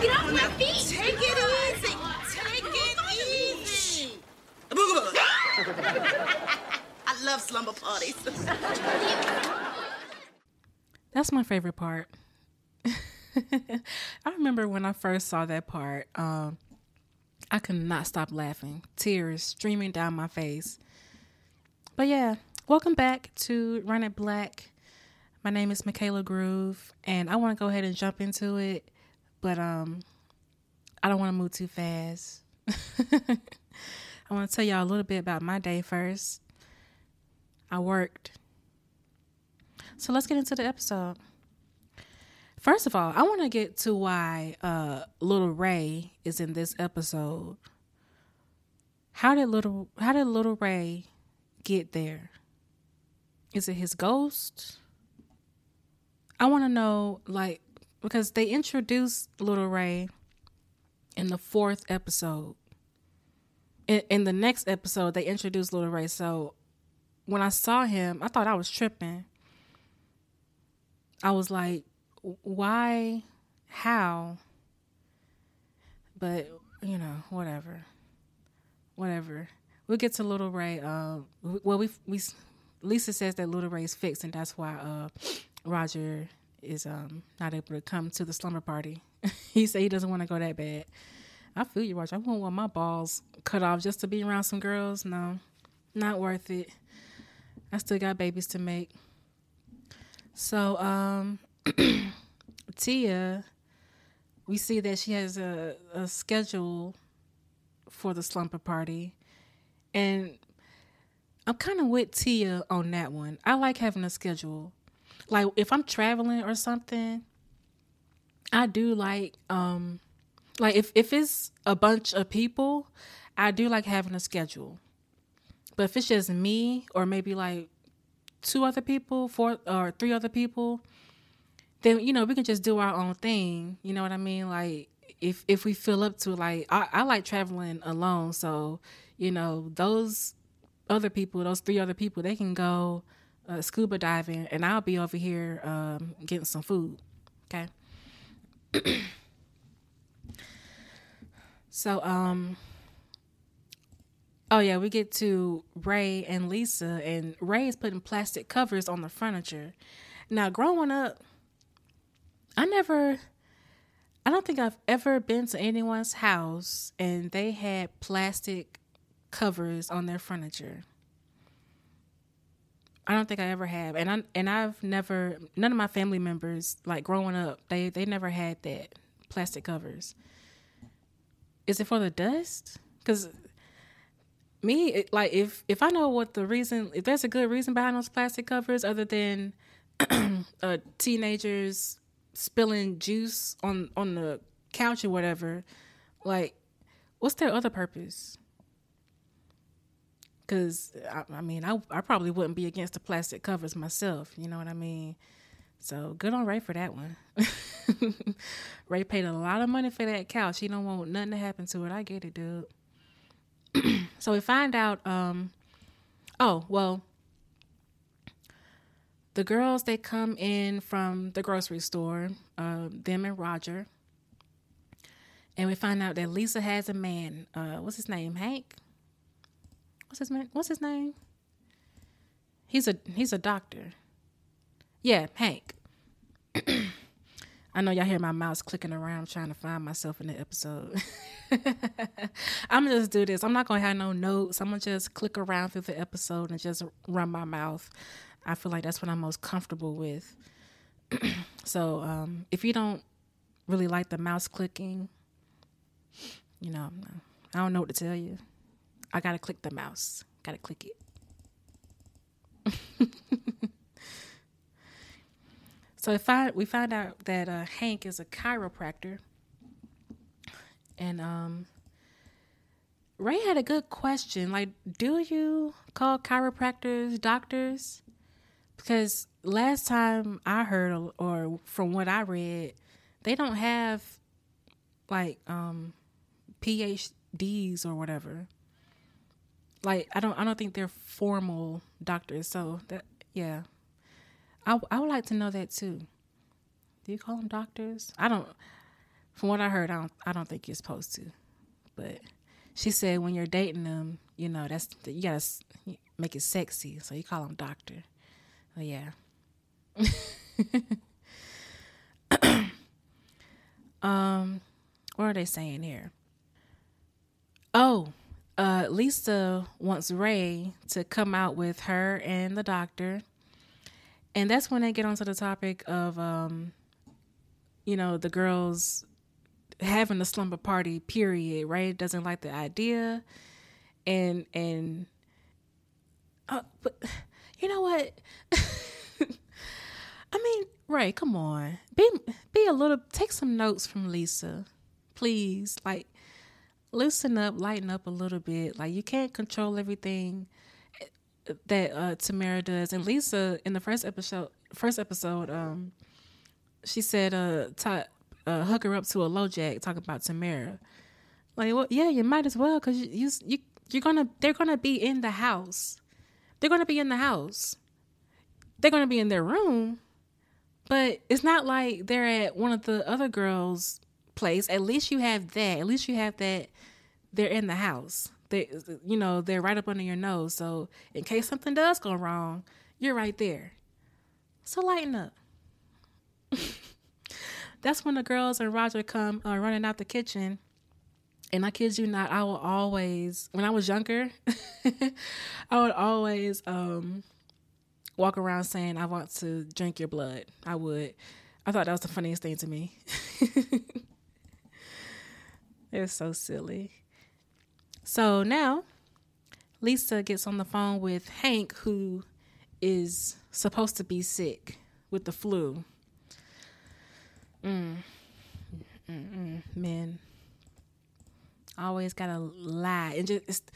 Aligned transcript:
Get 0.00 0.18
off 0.18 0.32
my 0.32 0.48
feet! 0.56 0.96
Take 0.96 1.14
it 1.14 1.38
easy. 1.76 1.94
Take 2.32 2.64
it 2.64 2.98
easy. 3.58 4.12
I 7.06 7.24
love 7.24 7.40
slumber 7.42 7.72
parties. 7.72 8.14
That's 11.12 11.32
my 11.32 11.42
favorite 11.42 11.76
part. 11.76 12.08
I 12.86 14.30
remember 14.30 14.66
when 14.66 14.86
I 14.86 14.94
first 14.94 15.28
saw 15.28 15.44
that 15.44 15.66
part, 15.66 16.08
um, 16.14 16.56
I 17.50 17.58
could 17.58 17.76
not 17.82 18.06
stop 18.06 18.30
laughing, 18.32 18.82
tears 18.96 19.42
streaming 19.42 19.90
down 19.90 20.14
my 20.14 20.28
face. 20.28 20.78
But 21.96 22.08
yeah, 22.08 22.36
welcome 22.66 22.94
back 22.94 23.30
to 23.40 23.82
Run 23.84 24.02
It 24.02 24.16
Black. 24.16 24.70
My 25.44 25.50
name 25.50 25.70
is 25.70 25.84
Michaela 25.84 26.22
Groove, 26.22 26.94
and 27.04 27.28
I 27.28 27.36
want 27.36 27.56
to 27.56 27.62
go 27.62 27.68
ahead 27.68 27.84
and 27.84 27.94
jump 27.94 28.20
into 28.22 28.56
it, 28.56 28.88
but 29.40 29.58
um, 29.58 30.00
I 31.02 31.08
don't 31.08 31.18
want 31.18 31.28
to 31.30 31.32
move 31.32 31.52
too 31.52 31.66
fast. 31.66 32.40
I 32.68 34.34
want 34.34 34.48
to 34.48 34.54
tell 34.54 34.64
y'all 34.64 34.82
a 34.82 34.84
little 34.84 35.04
bit 35.04 35.18
about 35.18 35.42
my 35.42 35.58
day 35.58 35.82
first. 35.82 36.42
I 37.70 37.78
worked. 37.78 38.32
So 39.96 40.12
let's 40.12 40.26
get 40.26 40.38
into 40.38 40.54
the 40.54 40.64
episode. 40.64 41.16
First 42.60 42.86
of 42.86 42.94
all, 42.94 43.12
I 43.16 43.22
want 43.22 43.40
to 43.40 43.48
get 43.48 43.76
to 43.78 43.94
why 43.94 44.56
uh, 44.62 45.04
Little 45.20 45.50
Ray 45.50 46.12
is 46.24 46.40
in 46.40 46.52
this 46.52 46.74
episode. 46.78 47.56
How 49.12 49.34
did 49.34 49.48
little 49.48 49.88
How 49.98 50.12
did 50.12 50.26
Little 50.26 50.56
Ray 50.56 51.04
get 51.64 51.92
there? 51.92 52.30
Is 53.52 53.68
it 53.68 53.74
his 53.74 53.94
ghost? 53.94 54.78
I 56.38 56.46
want 56.46 56.64
to 56.64 56.68
know, 56.68 57.20
like, 57.26 57.60
because 58.00 58.32
they 58.32 58.46
introduced 58.46 59.28
Little 59.40 59.68
Ray 59.68 60.08
in 61.16 61.28
the 61.28 61.38
fourth 61.38 61.84
episode. 61.88 62.54
In, 63.86 64.02
in 64.08 64.24
the 64.24 64.32
next 64.32 64.68
episode, 64.68 65.14
they 65.14 65.24
introduced 65.24 65.72
Little 65.72 65.90
Ray. 65.90 66.06
So 66.06 66.54
when 67.26 67.42
I 67.42 67.48
saw 67.48 67.84
him, 67.84 68.22
I 68.22 68.28
thought 68.28 68.46
I 68.46 68.54
was 68.54 68.70
tripping. 68.70 69.24
I 71.22 71.32
was 71.32 71.50
like, 71.50 71.84
why? 72.42 73.22
How? 73.68 74.38
But, 76.18 76.50
you 76.82 76.98
know, 76.98 77.22
whatever. 77.30 77.84
Whatever. 78.94 79.48
We'll 79.86 79.98
get 79.98 80.14
to 80.14 80.22
Little 80.22 80.50
Ray. 80.50 80.80
Uh, 80.80 81.18
well, 81.42 81.78
we, 81.78 81.90
we, 82.06 82.20
Lisa 82.82 83.12
says 83.12 83.34
that 83.34 83.48
Little 83.48 83.70
Ray's 83.70 83.94
fixed, 83.94 84.24
and 84.24 84.32
that's 84.32 84.56
why 84.56 84.74
uh, 84.74 85.08
Roger 85.64 86.28
is 86.62 86.86
um, 86.86 87.22
not 87.38 87.54
able 87.54 87.74
to 87.74 87.80
come 87.80 88.10
to 88.10 88.24
the 88.24 88.32
slumber 88.32 88.60
party. 88.60 89.02
he 89.52 89.66
said 89.66 89.82
he 89.82 89.88
doesn't 89.88 90.10
want 90.10 90.22
to 90.22 90.28
go 90.28 90.38
that 90.38 90.56
bad. 90.56 90.84
I 91.56 91.64
feel 91.64 91.82
you, 91.82 91.96
Roger. 91.96 92.16
I 92.16 92.18
wouldn't 92.18 92.40
want 92.40 92.54
my 92.54 92.66
balls 92.66 93.22
cut 93.44 93.62
off 93.62 93.80
just 93.80 94.00
to 94.00 94.06
be 94.06 94.22
around 94.22 94.44
some 94.44 94.60
girls. 94.60 95.04
No, 95.04 95.38
not 95.94 96.20
worth 96.20 96.50
it. 96.50 96.70
I 97.72 97.78
still 97.78 97.98
got 97.98 98.18
babies 98.18 98.46
to 98.48 98.58
make. 98.58 98.90
So, 100.34 100.78
um, 100.78 101.38
Tia, 102.76 103.44
we 104.46 104.56
see 104.56 104.80
that 104.80 104.98
she 104.98 105.12
has 105.12 105.36
a, 105.36 105.76
a 105.92 106.08
schedule 106.08 106.94
for 107.88 108.14
the 108.14 108.22
slumber 108.22 108.58
party. 108.58 109.14
And 109.92 110.38
I'm 111.46 111.54
kind 111.54 111.80
of 111.80 111.86
with 111.86 112.12
Tia 112.12 112.62
on 112.70 112.90
that 112.92 113.12
one. 113.12 113.38
I 113.44 113.54
like 113.54 113.78
having 113.78 114.04
a 114.04 114.10
schedule. 114.10 114.72
Like 115.30 115.46
if 115.56 115.72
I'm 115.72 115.84
traveling 115.84 116.42
or 116.42 116.54
something, 116.54 117.22
I 118.52 118.66
do 118.66 118.94
like 118.94 119.34
um 119.48 120.00
like 120.58 120.74
if 120.74 120.92
if 120.94 121.12
it's 121.12 121.52
a 121.64 121.76
bunch 121.76 122.12
of 122.12 122.28
people, 122.28 122.88
I 123.36 123.50
do 123.52 123.68
like 123.68 123.86
having 123.86 124.14
a 124.14 124.20
schedule. 124.20 124.78
But 125.76 125.84
if 125.84 125.96
it's 125.96 126.08
just 126.08 126.30
me 126.30 126.86
or 126.94 127.06
maybe 127.06 127.34
like 127.34 127.68
two 128.42 128.64
other 128.64 128.80
people, 128.80 129.28
four 129.28 129.58
or 129.66 129.92
three 129.92 130.12
other 130.12 130.28
people, 130.28 130.80
then 131.82 132.00
you 132.00 132.12
know 132.12 132.24
we 132.24 132.34
can 132.34 132.44
just 132.44 132.62
do 132.62 132.78
our 132.78 132.94
own 132.94 133.14
thing. 133.14 133.78
You 133.82 133.94
know 133.94 134.02
what 134.02 134.12
I 134.12 134.16
mean? 134.16 134.48
Like 134.48 134.88
if 135.20 135.44
if 135.48 135.64
we 135.64 135.74
feel 135.74 136.02
up 136.02 136.18
to 136.18 136.34
like 136.34 136.66
I, 136.70 136.88
I 136.92 137.02
like 137.02 137.24
traveling 137.24 137.80
alone, 137.84 138.32
so 138.32 138.80
you 139.16 139.30
know 139.30 139.70
those 139.74 140.34
other 140.88 141.08
people, 141.08 141.44
those 141.44 141.60
three 141.60 141.78
other 141.78 141.94
people, 141.94 142.22
they 142.22 142.34
can 142.34 142.52
go 142.52 143.04
uh, 143.50 143.60
scuba 143.60 143.98
diving, 143.98 144.46
and 144.50 144.64
I'll 144.64 144.80
be 144.80 144.98
over 144.98 145.16
here 145.16 145.60
um, 145.64 146.14
getting 146.24 146.44
some 146.44 146.62
food. 146.62 147.02
Okay. 147.52 147.66
so 151.70 152.02
um. 152.02 152.56
Oh 154.52 154.58
yeah, 154.58 154.78
we 154.78 154.88
get 154.88 155.12
to 155.12 155.62
Ray 155.84 156.24
and 156.24 156.48
Lisa, 156.48 157.00
and 157.04 157.36
Ray 157.40 157.68
is 157.68 157.76
putting 157.76 158.00
plastic 158.00 158.48
covers 158.48 158.88
on 158.88 159.00
the 159.00 159.08
furniture. 159.08 159.74
Now, 160.28 160.50
growing 160.50 160.90
up, 160.90 161.22
I 162.56 162.64
never, 162.66 163.18
I 164.26 164.30
don't 164.30 164.44
think 164.44 164.58
I've 164.58 164.76
ever 164.86 165.20
been 165.20 165.46
to 165.48 165.58
anyone's 165.58 166.14
house 166.14 166.92
and 166.98 167.30
they 167.30 167.52
had 167.52 167.98
plastic 168.00 168.78
covers 169.30 169.90
on 169.90 170.06
their 170.06 170.18
furniture. 170.18 170.82
I 173.10 173.14
don't 173.14 173.26
think 173.26 173.40
I 173.40 173.46
ever 173.46 173.66
have, 173.66 173.96
and 173.96 174.08
I 174.08 174.22
and 174.36 174.48
I've 174.48 174.80
never 174.84 175.36
none 175.56 175.72
of 175.72 175.76
my 175.76 175.88
family 175.88 176.20
members 176.20 176.76
like 176.86 177.02
growing 177.02 177.34
up 177.34 177.58
they 177.66 177.88
they 177.88 178.04
never 178.04 178.28
had 178.30 178.62
that 178.62 178.94
plastic 179.28 179.64
covers. 179.64 180.14
Is 181.66 181.80
it 181.80 181.88
for 181.88 181.98
the 181.98 182.08
dust? 182.08 182.78
Because 183.00 183.28
me 184.62 184.92
it, 184.92 185.12
like 185.12 185.32
if 185.32 185.64
if 185.66 185.82
I 185.82 185.88
know 185.88 186.08
what 186.08 186.34
the 186.34 186.46
reason 186.46 186.92
if 186.94 187.02
there's 187.02 187.24
a 187.24 187.28
good 187.28 187.50
reason 187.50 187.74
behind 187.74 187.96
those 187.96 188.08
plastic 188.08 188.46
covers 188.46 188.84
other 188.84 189.04
than 189.04 189.54
uh, 190.62 190.76
teenagers 190.98 191.98
spilling 192.34 193.00
juice 193.00 193.56
on 193.64 193.90
on 193.96 194.14
the 194.14 194.38
couch 194.72 195.04
or 195.04 195.10
whatever, 195.10 195.64
like 196.24 196.54
what's 197.18 197.34
their 197.34 197.52
other 197.52 197.70
purpose? 197.70 198.38
Because 200.50 200.92
I, 201.08 201.22
I 201.32 201.42
mean, 201.42 201.64
I 201.64 201.80
I 201.92 202.00
probably 202.00 202.32
wouldn't 202.32 202.56
be 202.56 202.66
against 202.66 202.94
the 202.94 203.00
plastic 203.00 203.44
covers 203.44 203.76
myself. 203.76 204.32
You 204.36 204.48
know 204.48 204.58
what 204.58 204.66
I 204.66 204.74
mean? 204.74 205.14
So 205.78 206.16
good 206.18 206.34
on 206.34 206.44
Ray 206.44 206.58
for 206.58 206.72
that 206.72 206.92
one. 206.92 207.16
Ray 208.88 209.04
paid 209.04 209.26
a 209.26 209.32
lot 209.32 209.62
of 209.62 209.68
money 209.68 209.90
for 209.90 210.04
that 210.04 210.28
couch. 210.28 210.58
He 210.58 210.66
don't 210.66 210.84
want 210.84 211.08
nothing 211.08 211.30
to 211.30 211.36
happen 211.36 211.66
to 211.66 211.84
it. 211.84 211.92
I 211.92 212.02
get 212.02 212.24
it, 212.24 212.34
dude. 212.34 212.66
so 214.18 214.32
we 214.32 214.40
find 214.40 214.74
out. 214.74 215.06
Um, 215.06 215.50
oh 216.40 216.64
well, 216.68 217.04
the 219.34 219.44
girls 219.44 219.84
they 219.84 219.96
come 219.96 220.36
in 220.36 220.80
from 220.80 221.30
the 221.30 221.42
grocery 221.42 221.78
store. 221.78 222.30
Uh, 222.58 222.88
them 222.90 223.24
and 223.24 223.38
Roger, 223.38 223.86
and 225.56 225.68
we 225.68 225.76
find 225.76 226.02
out 226.02 226.16
that 226.16 226.28
Lisa 226.28 226.60
has 226.60 226.88
a 226.88 226.94
man. 226.94 227.46
Uh, 227.54 227.76
what's 227.76 227.96
his 227.96 228.08
name? 228.08 228.34
Hank. 228.34 228.74
What's 230.10 230.18
his 230.18 230.30
name? 230.32 230.48
What's 230.52 230.68
his 230.68 230.80
name? 230.80 231.14
He's 232.66 232.88
a 232.88 232.96
he's 233.14 233.32
a 233.32 233.38
doctor. 233.38 233.92
Yeah, 235.02 235.28
Hank. 235.34 235.74
I 237.72 237.80
know 237.80 237.92
y'all 237.92 238.04
hear 238.04 238.18
my 238.18 238.32
mouse 238.32 238.60
clicking 238.60 238.92
around 238.92 239.28
trying 239.28 239.46
to 239.48 239.54
find 239.54 239.84
myself 239.84 240.20
in 240.20 240.26
the 240.26 240.38
episode. 240.38 241.00
I'm 242.70 242.84
gonna 242.84 242.98
just 242.98 243.12
do 243.12 243.24
this. 243.24 243.44
I'm 243.44 243.52
not 243.52 243.68
gonna 243.68 243.78
have 243.78 243.96
no 243.96 244.10
notes. 244.10 244.60
I'm 244.60 244.70
gonna 244.70 244.80
just 244.80 245.14
click 245.14 245.38
around 245.38 245.70
through 245.70 245.82
the 245.82 245.98
episode 245.98 246.50
and 246.50 246.58
just 246.58 246.82
run 247.06 247.30
my 247.30 247.44
mouth. 247.44 247.88
I 248.44 248.56
feel 248.56 248.72
like 248.72 248.82
that's 248.82 249.00
what 249.00 249.08
I'm 249.08 249.20
most 249.20 249.42
comfortable 249.42 249.94
with. 249.94 250.34
so 251.64 252.00
um, 252.00 252.46
if 252.50 252.64
you 252.64 252.72
don't 252.72 253.04
really 253.68 253.86
like 253.86 254.08
the 254.08 254.18
mouse 254.18 254.48
clicking, 254.48 255.08
you 256.58 256.72
know, 256.72 256.90
I 257.54 257.58
don't 257.58 257.72
know 257.72 257.80
what 257.80 257.94
to 257.94 258.04
tell 258.04 258.16
you. 258.16 258.38
I 259.12 259.20
gotta 259.20 259.38
click 259.38 259.62
the 259.62 259.72
mouse. 259.74 260.24
Gotta 260.42 260.58
click 260.58 260.86
it. 260.86 260.96
So 266.00 266.12
if 266.12 266.30
I 266.30 266.50
we 266.50 266.64
found 266.64 266.94
out 266.94 267.26
that 267.26 267.46
uh, 267.46 267.66
Hank 267.66 268.06
is 268.06 268.18
a 268.18 268.24
chiropractor, 268.24 269.18
and 270.96 271.20
um, 271.20 271.66
Ray 273.18 273.38
had 273.40 273.58
a 273.58 273.62
good 273.62 273.90
question. 273.90 274.50
Like, 274.50 274.70
do 274.96 275.18
you 275.18 275.74
call 275.92 276.18
chiropractors 276.18 277.20
doctors? 277.20 278.00
Because 278.78 279.26
last 279.42 279.86
time 279.86 280.40
I 280.46 280.64
heard, 280.64 280.94
or, 280.94 281.12
or 281.18 281.60
from 281.64 281.92
what 281.92 282.08
I 282.08 282.22
read, 282.22 282.72
they 283.22 283.34
don't 283.34 283.56
have 283.56 284.02
like 285.10 285.38
um, 285.46 285.92
PhDs 286.62 287.84
or 287.84 287.94
whatever. 287.94 288.46
Like, 289.82 290.08
I 290.14 290.20
don't, 290.20 290.38
I 290.38 290.44
don't 290.44 290.58
think 290.58 290.74
they're 290.74 290.88
formal 290.88 291.82
doctors. 292.02 292.48
So 292.48 292.80
that, 292.88 293.04
yeah. 293.32 293.62
I 294.66 294.78
I 294.90 295.00
would 295.00 295.08
like 295.08 295.26
to 295.26 295.34
know 295.34 295.50
that 295.50 295.70
too. 295.70 296.00
Do 297.04 297.12
you 297.12 297.18
call 297.18 297.36
them 297.36 297.48
doctors? 297.48 298.12
I 298.18 298.28
don't. 298.28 298.46
From 299.32 299.48
what 299.48 299.60
I 299.60 299.68
heard, 299.68 299.90
I 299.90 299.96
don't 299.96 300.12
I 300.26 300.32
don't 300.32 300.48
think 300.48 300.68
you're 300.68 300.74
supposed 300.74 301.14
to. 301.16 301.22
But 301.96 302.20
she 302.74 302.90
said 302.90 303.18
when 303.20 303.34
you're 303.34 303.46
dating 303.46 303.84
them, 303.84 304.18
you 304.36 304.48
know, 304.48 304.66
that's 304.68 304.88
you 305.06 305.22
gotta 305.22 305.42
make 306.18 306.36
it 306.36 306.42
sexy, 306.42 306.98
so 306.98 307.14
you 307.14 307.24
call 307.24 307.42
them 307.42 307.54
doctor. 307.54 308.04
Oh 308.76 308.82
yeah. 308.82 309.10
um, 314.02 314.60
what 315.16 315.24
are 315.24 315.32
they 315.32 315.44
saying 315.44 315.82
here? 315.82 316.12
Oh, 317.74 318.12
uh, 318.60 318.86
Lisa 318.90 319.66
wants 319.78 320.10
Ray 320.10 320.74
to 320.88 321.02
come 321.02 321.34
out 321.34 321.56
with 321.56 321.80
her 321.80 322.20
and 322.22 322.58
the 322.58 322.62
doctor. 322.62 323.22
And 324.34 324.50
that's 324.50 324.70
when 324.70 324.82
they 324.82 324.92
get 324.92 325.06
onto 325.06 325.24
the 325.24 325.34
topic 325.34 325.82
of, 325.86 326.18
um, 326.18 326.72
you 327.86 327.96
know, 327.96 328.18
the 328.18 328.28
girls 328.28 329.06
having 329.80 330.20
a 330.20 330.26
slumber 330.26 330.58
party, 330.58 331.00
period. 331.00 331.68
Ray 331.68 331.94
doesn't 331.94 332.22
like 332.22 332.42
the 332.42 332.52
idea. 332.52 333.24
And, 334.06 334.44
and, 334.52 335.06
uh, 336.50 336.60
but 336.82 337.02
you 337.60 337.68
know 337.68 337.80
what? 337.80 338.12
I 340.32 340.38
mean, 340.38 340.64
Ray, 340.86 341.12
come 341.12 341.34
on. 341.34 341.78
Be, 341.96 342.10
be 342.52 342.66
a 342.66 342.74
little, 342.74 342.98
take 343.10 343.32
some 343.32 343.56
notes 343.56 343.86
from 343.86 344.12
Lisa, 344.12 344.66
please. 345.14 345.78
Like, 345.82 346.08
loosen 346.92 347.38
up, 347.38 347.54
lighten 347.58 347.90
up 347.90 348.06
a 348.06 348.10
little 348.10 348.40
bit. 348.40 348.78
Like 348.78 348.92
you 348.92 349.02
can't 349.02 349.32
control 349.32 349.78
everything 349.78 350.46
that 351.66 351.92
uh, 351.92 352.14
Tamera 352.16 352.64
does. 352.64 352.92
And 352.92 353.04
Lisa 353.04 353.58
in 353.64 353.72
the 353.72 353.80
first 353.80 354.04
episode, 354.04 354.48
first 354.74 354.98
episode, 354.98 355.50
um, 355.50 355.92
she 356.84 357.00
said, 357.00 357.34
uh, 357.34 357.68
t- 357.76 358.08
uh, 358.46 358.64
hook 358.64 358.84
her 358.84 358.94
up 358.94 359.06
to 359.08 359.22
a 359.22 359.28
LoJack, 359.28 359.80
talking 359.80 360.02
about 360.02 360.22
Tamera. 360.22 360.78
Like, 361.56 361.74
well, 361.74 361.86
yeah, 361.90 362.08
you 362.08 362.24
might 362.24 362.46
as 362.46 362.56
well, 362.56 362.80
cause 362.80 362.96
you, 362.96 363.08
you, 363.10 363.30
you, 363.44 363.58
you're 363.90 364.00
gonna, 364.00 364.28
they're 364.40 364.52
gonna 364.52 364.76
be 364.78 364.94
in 364.94 365.20
the 365.20 365.30
house. 365.30 365.98
They're 366.58 366.70
gonna 366.70 366.86
be 366.86 366.98
in 366.98 367.08
the 367.08 367.16
house. 367.16 367.76
They're 368.78 368.90
gonna 368.90 369.06
be 369.06 369.18
in 369.18 369.28
their 369.28 369.42
room, 369.42 369.98
but 370.88 371.20
it's 371.28 371.44
not 371.44 371.66
like 371.66 372.06
they're 372.06 372.44
at 372.44 372.56
one 372.56 372.72
of 372.72 372.82
the 372.82 373.06
other 373.08 373.28
girls' 373.28 374.00
place. 374.34 374.68
At 374.70 374.80
least 374.80 375.10
you 375.10 375.18
have 375.18 375.52
that. 375.52 375.78
At 375.78 375.86
least 375.86 376.08
you 376.08 376.14
have 376.14 376.36
that. 376.38 376.68
They're 377.32 377.48
in 377.48 377.66
the 377.66 377.74
house. 377.74 378.28
They, 378.48 378.68
you 379.04 379.16
know, 379.16 379.40
they're 379.40 379.62
right 379.62 379.78
up 379.78 379.88
under 379.88 380.02
your 380.02 380.16
nose. 380.16 380.54
So 380.54 380.88
in 381.14 381.24
case 381.24 381.48
something 381.48 381.74
does 381.74 381.98
go 381.98 382.14
wrong, 382.14 382.64
you're 382.98 383.14
right 383.14 383.36
there. 383.38 383.74
So 384.64 384.80
lighten 384.80 385.14
up. 385.14 385.32
That's 387.82 388.04
when 388.04 388.14
the 388.16 388.22
girls 388.22 388.60
and 388.60 388.74
Roger 388.74 389.02
come 389.02 389.40
uh, 389.46 389.56
running 389.56 389.84
out 389.84 389.98
the 389.98 390.04
kitchen. 390.04 390.58
And 391.52 391.64
I 391.66 391.70
kid 391.70 391.98
you 391.98 392.06
not, 392.06 392.30
I 392.30 392.42
will 392.44 392.56
always, 392.56 393.48
when 393.52 393.64
I 393.64 393.70
was 393.70 393.88
younger, 393.88 394.30
I 395.70 395.82
would 395.82 395.90
always 395.92 396.62
um, 396.66 397.24
walk 398.16 398.38
around 398.38 398.64
saying, 398.64 398.96
I 398.96 399.06
want 399.06 399.34
to 399.36 399.64
drink 399.64 399.98
your 399.98 400.08
blood. 400.08 400.44
I 400.64 400.76
would. 400.76 401.14
I 401.66 401.72
thought 401.72 401.86
that 401.86 401.92
was 401.92 402.00
the 402.00 402.08
funniest 402.08 402.42
thing 402.42 402.56
to 402.56 402.66
me. 402.66 402.92
It's 405.92 406.12
so 406.12 406.32
silly. 406.32 406.99
So 408.10 408.42
now 408.42 408.82
Lisa 409.80 410.24
gets 410.24 410.44
on 410.48 410.58
the 410.58 410.64
phone 410.64 410.98
with 410.98 411.28
Hank, 411.28 411.76
who 411.76 412.24
is 412.82 413.36
supposed 413.52 413.96
to 413.98 414.02
be 414.02 414.20
sick 414.20 414.78
with 415.12 415.26
the 415.26 415.30
flu. 415.30 415.84
Mm. 417.64 417.98
mm, 419.08 419.08
mm, 419.08 419.32
mm 419.36 419.62
Men 419.76 420.18
always 421.78 422.12
gotta 422.12 422.38
lie 422.40 423.14
and 423.16 423.28
just 423.28 423.70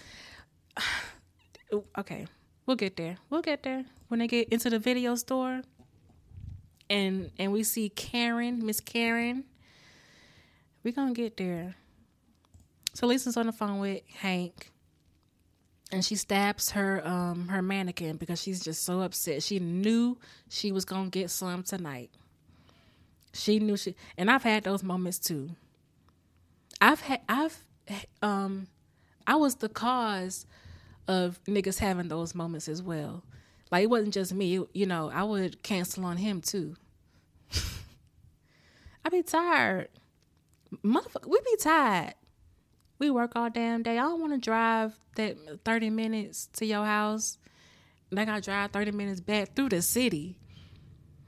okay. 1.97 2.27
We'll 2.67 2.77
get 2.77 2.97
there. 2.97 3.19
We'll 3.31 3.41
get 3.41 3.63
there 3.63 3.85
when 4.09 4.19
they 4.19 4.27
get 4.27 4.49
into 4.49 4.69
the 4.69 4.81
video 4.81 5.15
store, 5.15 5.63
and 6.91 7.31
and 7.39 7.53
we 7.53 7.63
see 7.63 7.89
Karen, 7.89 8.67
Miss 8.67 8.81
Karen. 8.81 9.45
We're 10.83 10.93
gonna 10.93 11.15
get 11.15 11.37
there. 11.37 11.77
So 12.95 13.07
Lisa's 13.09 13.37
on 13.37 13.47
the 13.47 13.53
phone 13.53 13.81
with 13.81 14.03
Hank 14.19 14.71
and 15.93 16.05
she 16.05 16.17
stabs 16.17 16.71
her 16.71 17.07
um 17.07 17.49
her 17.49 17.61
mannequin 17.61 18.17
because 18.17 18.41
she's 18.41 18.63
just 18.63 18.85
so 18.85 19.01
upset. 19.01 19.43
She 19.43 19.59
knew 19.59 20.19
she 20.49 20.73
was 20.73 20.85
gonna 20.85 21.11
get 21.11 21.31
some 21.31 21.63
tonight. 21.63 22.11
She 23.33 23.59
knew 23.59 23.77
she 23.77 23.95
and 24.17 24.31
I've 24.31 24.45
had 24.45 24.65
those 24.65 24.83
moments 24.83 25.19
too. 25.19 25.51
I've 26.81 27.01
had 27.01 27.21
I've 27.29 27.65
um 28.23 28.69
I 29.27 29.37
was 29.37 29.57
the 29.57 29.69
cause 29.69 30.47
of 31.09 31.43
niggas 31.45 31.79
having 31.79 32.09
those 32.09 32.35
moments 32.35 32.69
as 32.69 32.81
well. 32.81 33.25
Like 33.71 33.85
it 33.85 33.91
wasn't 33.91 34.15
just 34.15 34.33
me, 34.33 34.65
you 34.73 34.87
know, 34.87 35.11
I 35.13 35.25
would 35.25 35.63
cancel 35.63 36.05
on 36.05 36.17
him 36.19 36.41
too. 36.41 36.77
I 39.05 39.09
be 39.11 39.23
tired. 39.23 39.89
Motherfucker, 40.85 41.29
we 41.29 41.41
be 41.41 41.57
tired. 41.59 42.15
We 42.99 43.11
work 43.11 43.33
all 43.35 43.51
damn 43.51 43.83
day. 43.83 43.99
I 43.99 44.03
don't 44.03 44.21
want 44.21 44.33
to 44.33 44.39
drive 44.39 44.95
that 45.17 45.37
30 45.65 45.91
minutes 45.91 46.47
to 46.55 46.67
your 46.67 46.85
house. 46.85 47.39
And 48.11 48.21
I 48.21 48.25
got 48.25 48.37
to 48.37 48.41
drive 48.41 48.71
30 48.71 48.93
minutes 48.93 49.21
back 49.21 49.55
through 49.55 49.71
the 49.71 49.83
city. 49.83 50.39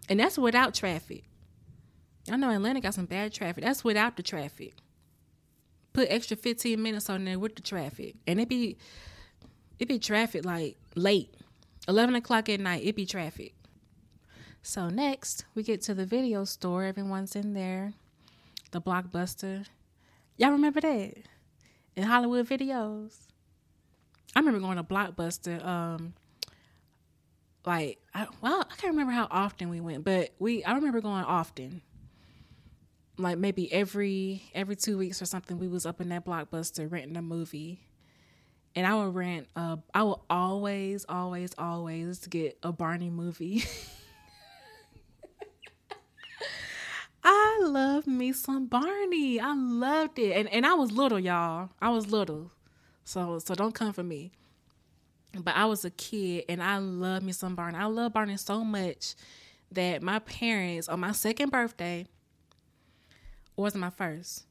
And 0.09 0.21
that's 0.21 0.39
without 0.39 0.75
traffic. 0.75 1.25
I 2.31 2.37
know 2.37 2.51
Atlanta 2.51 2.81
got 2.81 2.95
some 2.95 3.07
bad 3.07 3.33
traffic. 3.33 3.65
That's 3.65 3.85
without 3.85 4.17
the 4.17 4.23
traffic. 4.23 4.75
Put 5.93 6.09
extra 6.11 6.37
15 6.37 6.81
minutes 6.81 7.09
on 7.09 7.25
there 7.25 7.39
with 7.39 7.57
the 7.57 7.63
traffic. 7.63 8.17
And 8.27 8.41
it 8.41 8.49
be 8.49 8.77
it 9.79 9.89
be 9.89 9.99
traffic 9.99 10.45
like 10.45 10.77
late. 10.95 11.35
11 11.89 12.17
o'clock 12.17 12.49
at 12.49 12.61
night, 12.61 12.85
it 12.85 12.97
be 12.97 13.07
traffic. 13.07 13.55
So 14.63 14.89
next, 14.89 15.45
we 15.55 15.63
get 15.63 15.83
to 15.83 15.95
the 15.95 16.07
video 16.07 16.45
store. 16.45 16.85
Everyone's 16.85 17.37
in 17.37 17.55
there. 17.55 17.93
The 18.73 18.81
blockbuster. 18.81 19.67
Y'all 20.37 20.51
remember 20.51 20.81
that? 20.81 21.15
In 21.97 22.05
Hollywood 22.05 22.47
videos. 22.47 23.15
I 24.35 24.41
remember 24.41 24.61
going 24.61 24.77
to 24.77 24.85
Blockbuster. 24.85 25.65
Um, 25.65 26.15
like, 27.65 27.99
I, 28.15 28.27
well, 28.43 28.61
I 28.61 28.75
can't 28.77 28.93
remember 28.93 29.13
how 29.13 29.27
often 29.31 29.71
we 29.71 29.81
went, 29.81 30.05
but 30.05 30.35
we 30.39 30.63
I 30.63 30.75
remember 30.75 31.01
going 31.01 31.25
often. 31.25 31.83
Like 33.19 33.39
maybe 33.39 33.73
every 33.73 34.43
every 34.55 34.77
two 34.77 34.99
weeks 34.99 35.23
or 35.23 35.27
something, 35.27 35.59
we 35.59 35.69
was 35.69 35.87
up 35.87 36.03
in 36.03 36.11
that 36.11 36.27
Blockbuster 36.27 36.91
renting 36.91 37.17
a 37.17 37.23
movie, 37.23 37.81
and 38.75 38.87
I 38.87 38.95
would 38.95 39.15
rent. 39.15 39.49
Uh, 39.57 39.79
I 39.95 40.03
would 40.03 40.19
always, 40.29 41.07
always, 41.09 41.55
always 41.57 42.27
get 42.27 42.59
a 42.63 42.73
Barney 42.73 43.09
movie. 43.09 43.65
I 47.29 47.59
love 47.61 48.07
me 48.07 48.33
some 48.33 48.67
Barney. 48.67 49.41
I 49.41 49.53
loved 49.53 50.21
it. 50.21 50.37
And 50.37 50.49
and 50.49 50.65
I 50.65 50.75
was 50.75 50.93
little, 50.93 51.19
y'all. 51.19 51.71
I 51.83 51.89
was 51.89 52.07
little. 52.07 52.53
So 53.05 53.41
so 53.41 53.57
don't 53.57 53.75
come 53.75 53.93
for 53.93 54.05
me. 54.05 54.31
But 55.37 55.57
I 55.57 55.65
was 55.67 55.85
a 55.85 55.91
kid 55.91 56.45
and 56.49 56.63
I 56.63 56.79
love 56.79 57.25
me 57.25 57.33
some 57.33 57.57
Barney. 57.57 57.77
I 57.77 57.87
love 57.87 58.13
Barney 58.13 58.37
so 58.37 58.63
much 58.63 59.17
that 59.73 60.03
my 60.03 60.21
parents 60.21 60.89
on 60.89 61.01
my 61.01 61.11
second 61.11 61.51
birthday 61.51 62.07
or 63.57 63.65
was 63.65 63.75
my 63.75 63.91
first? 63.91 64.45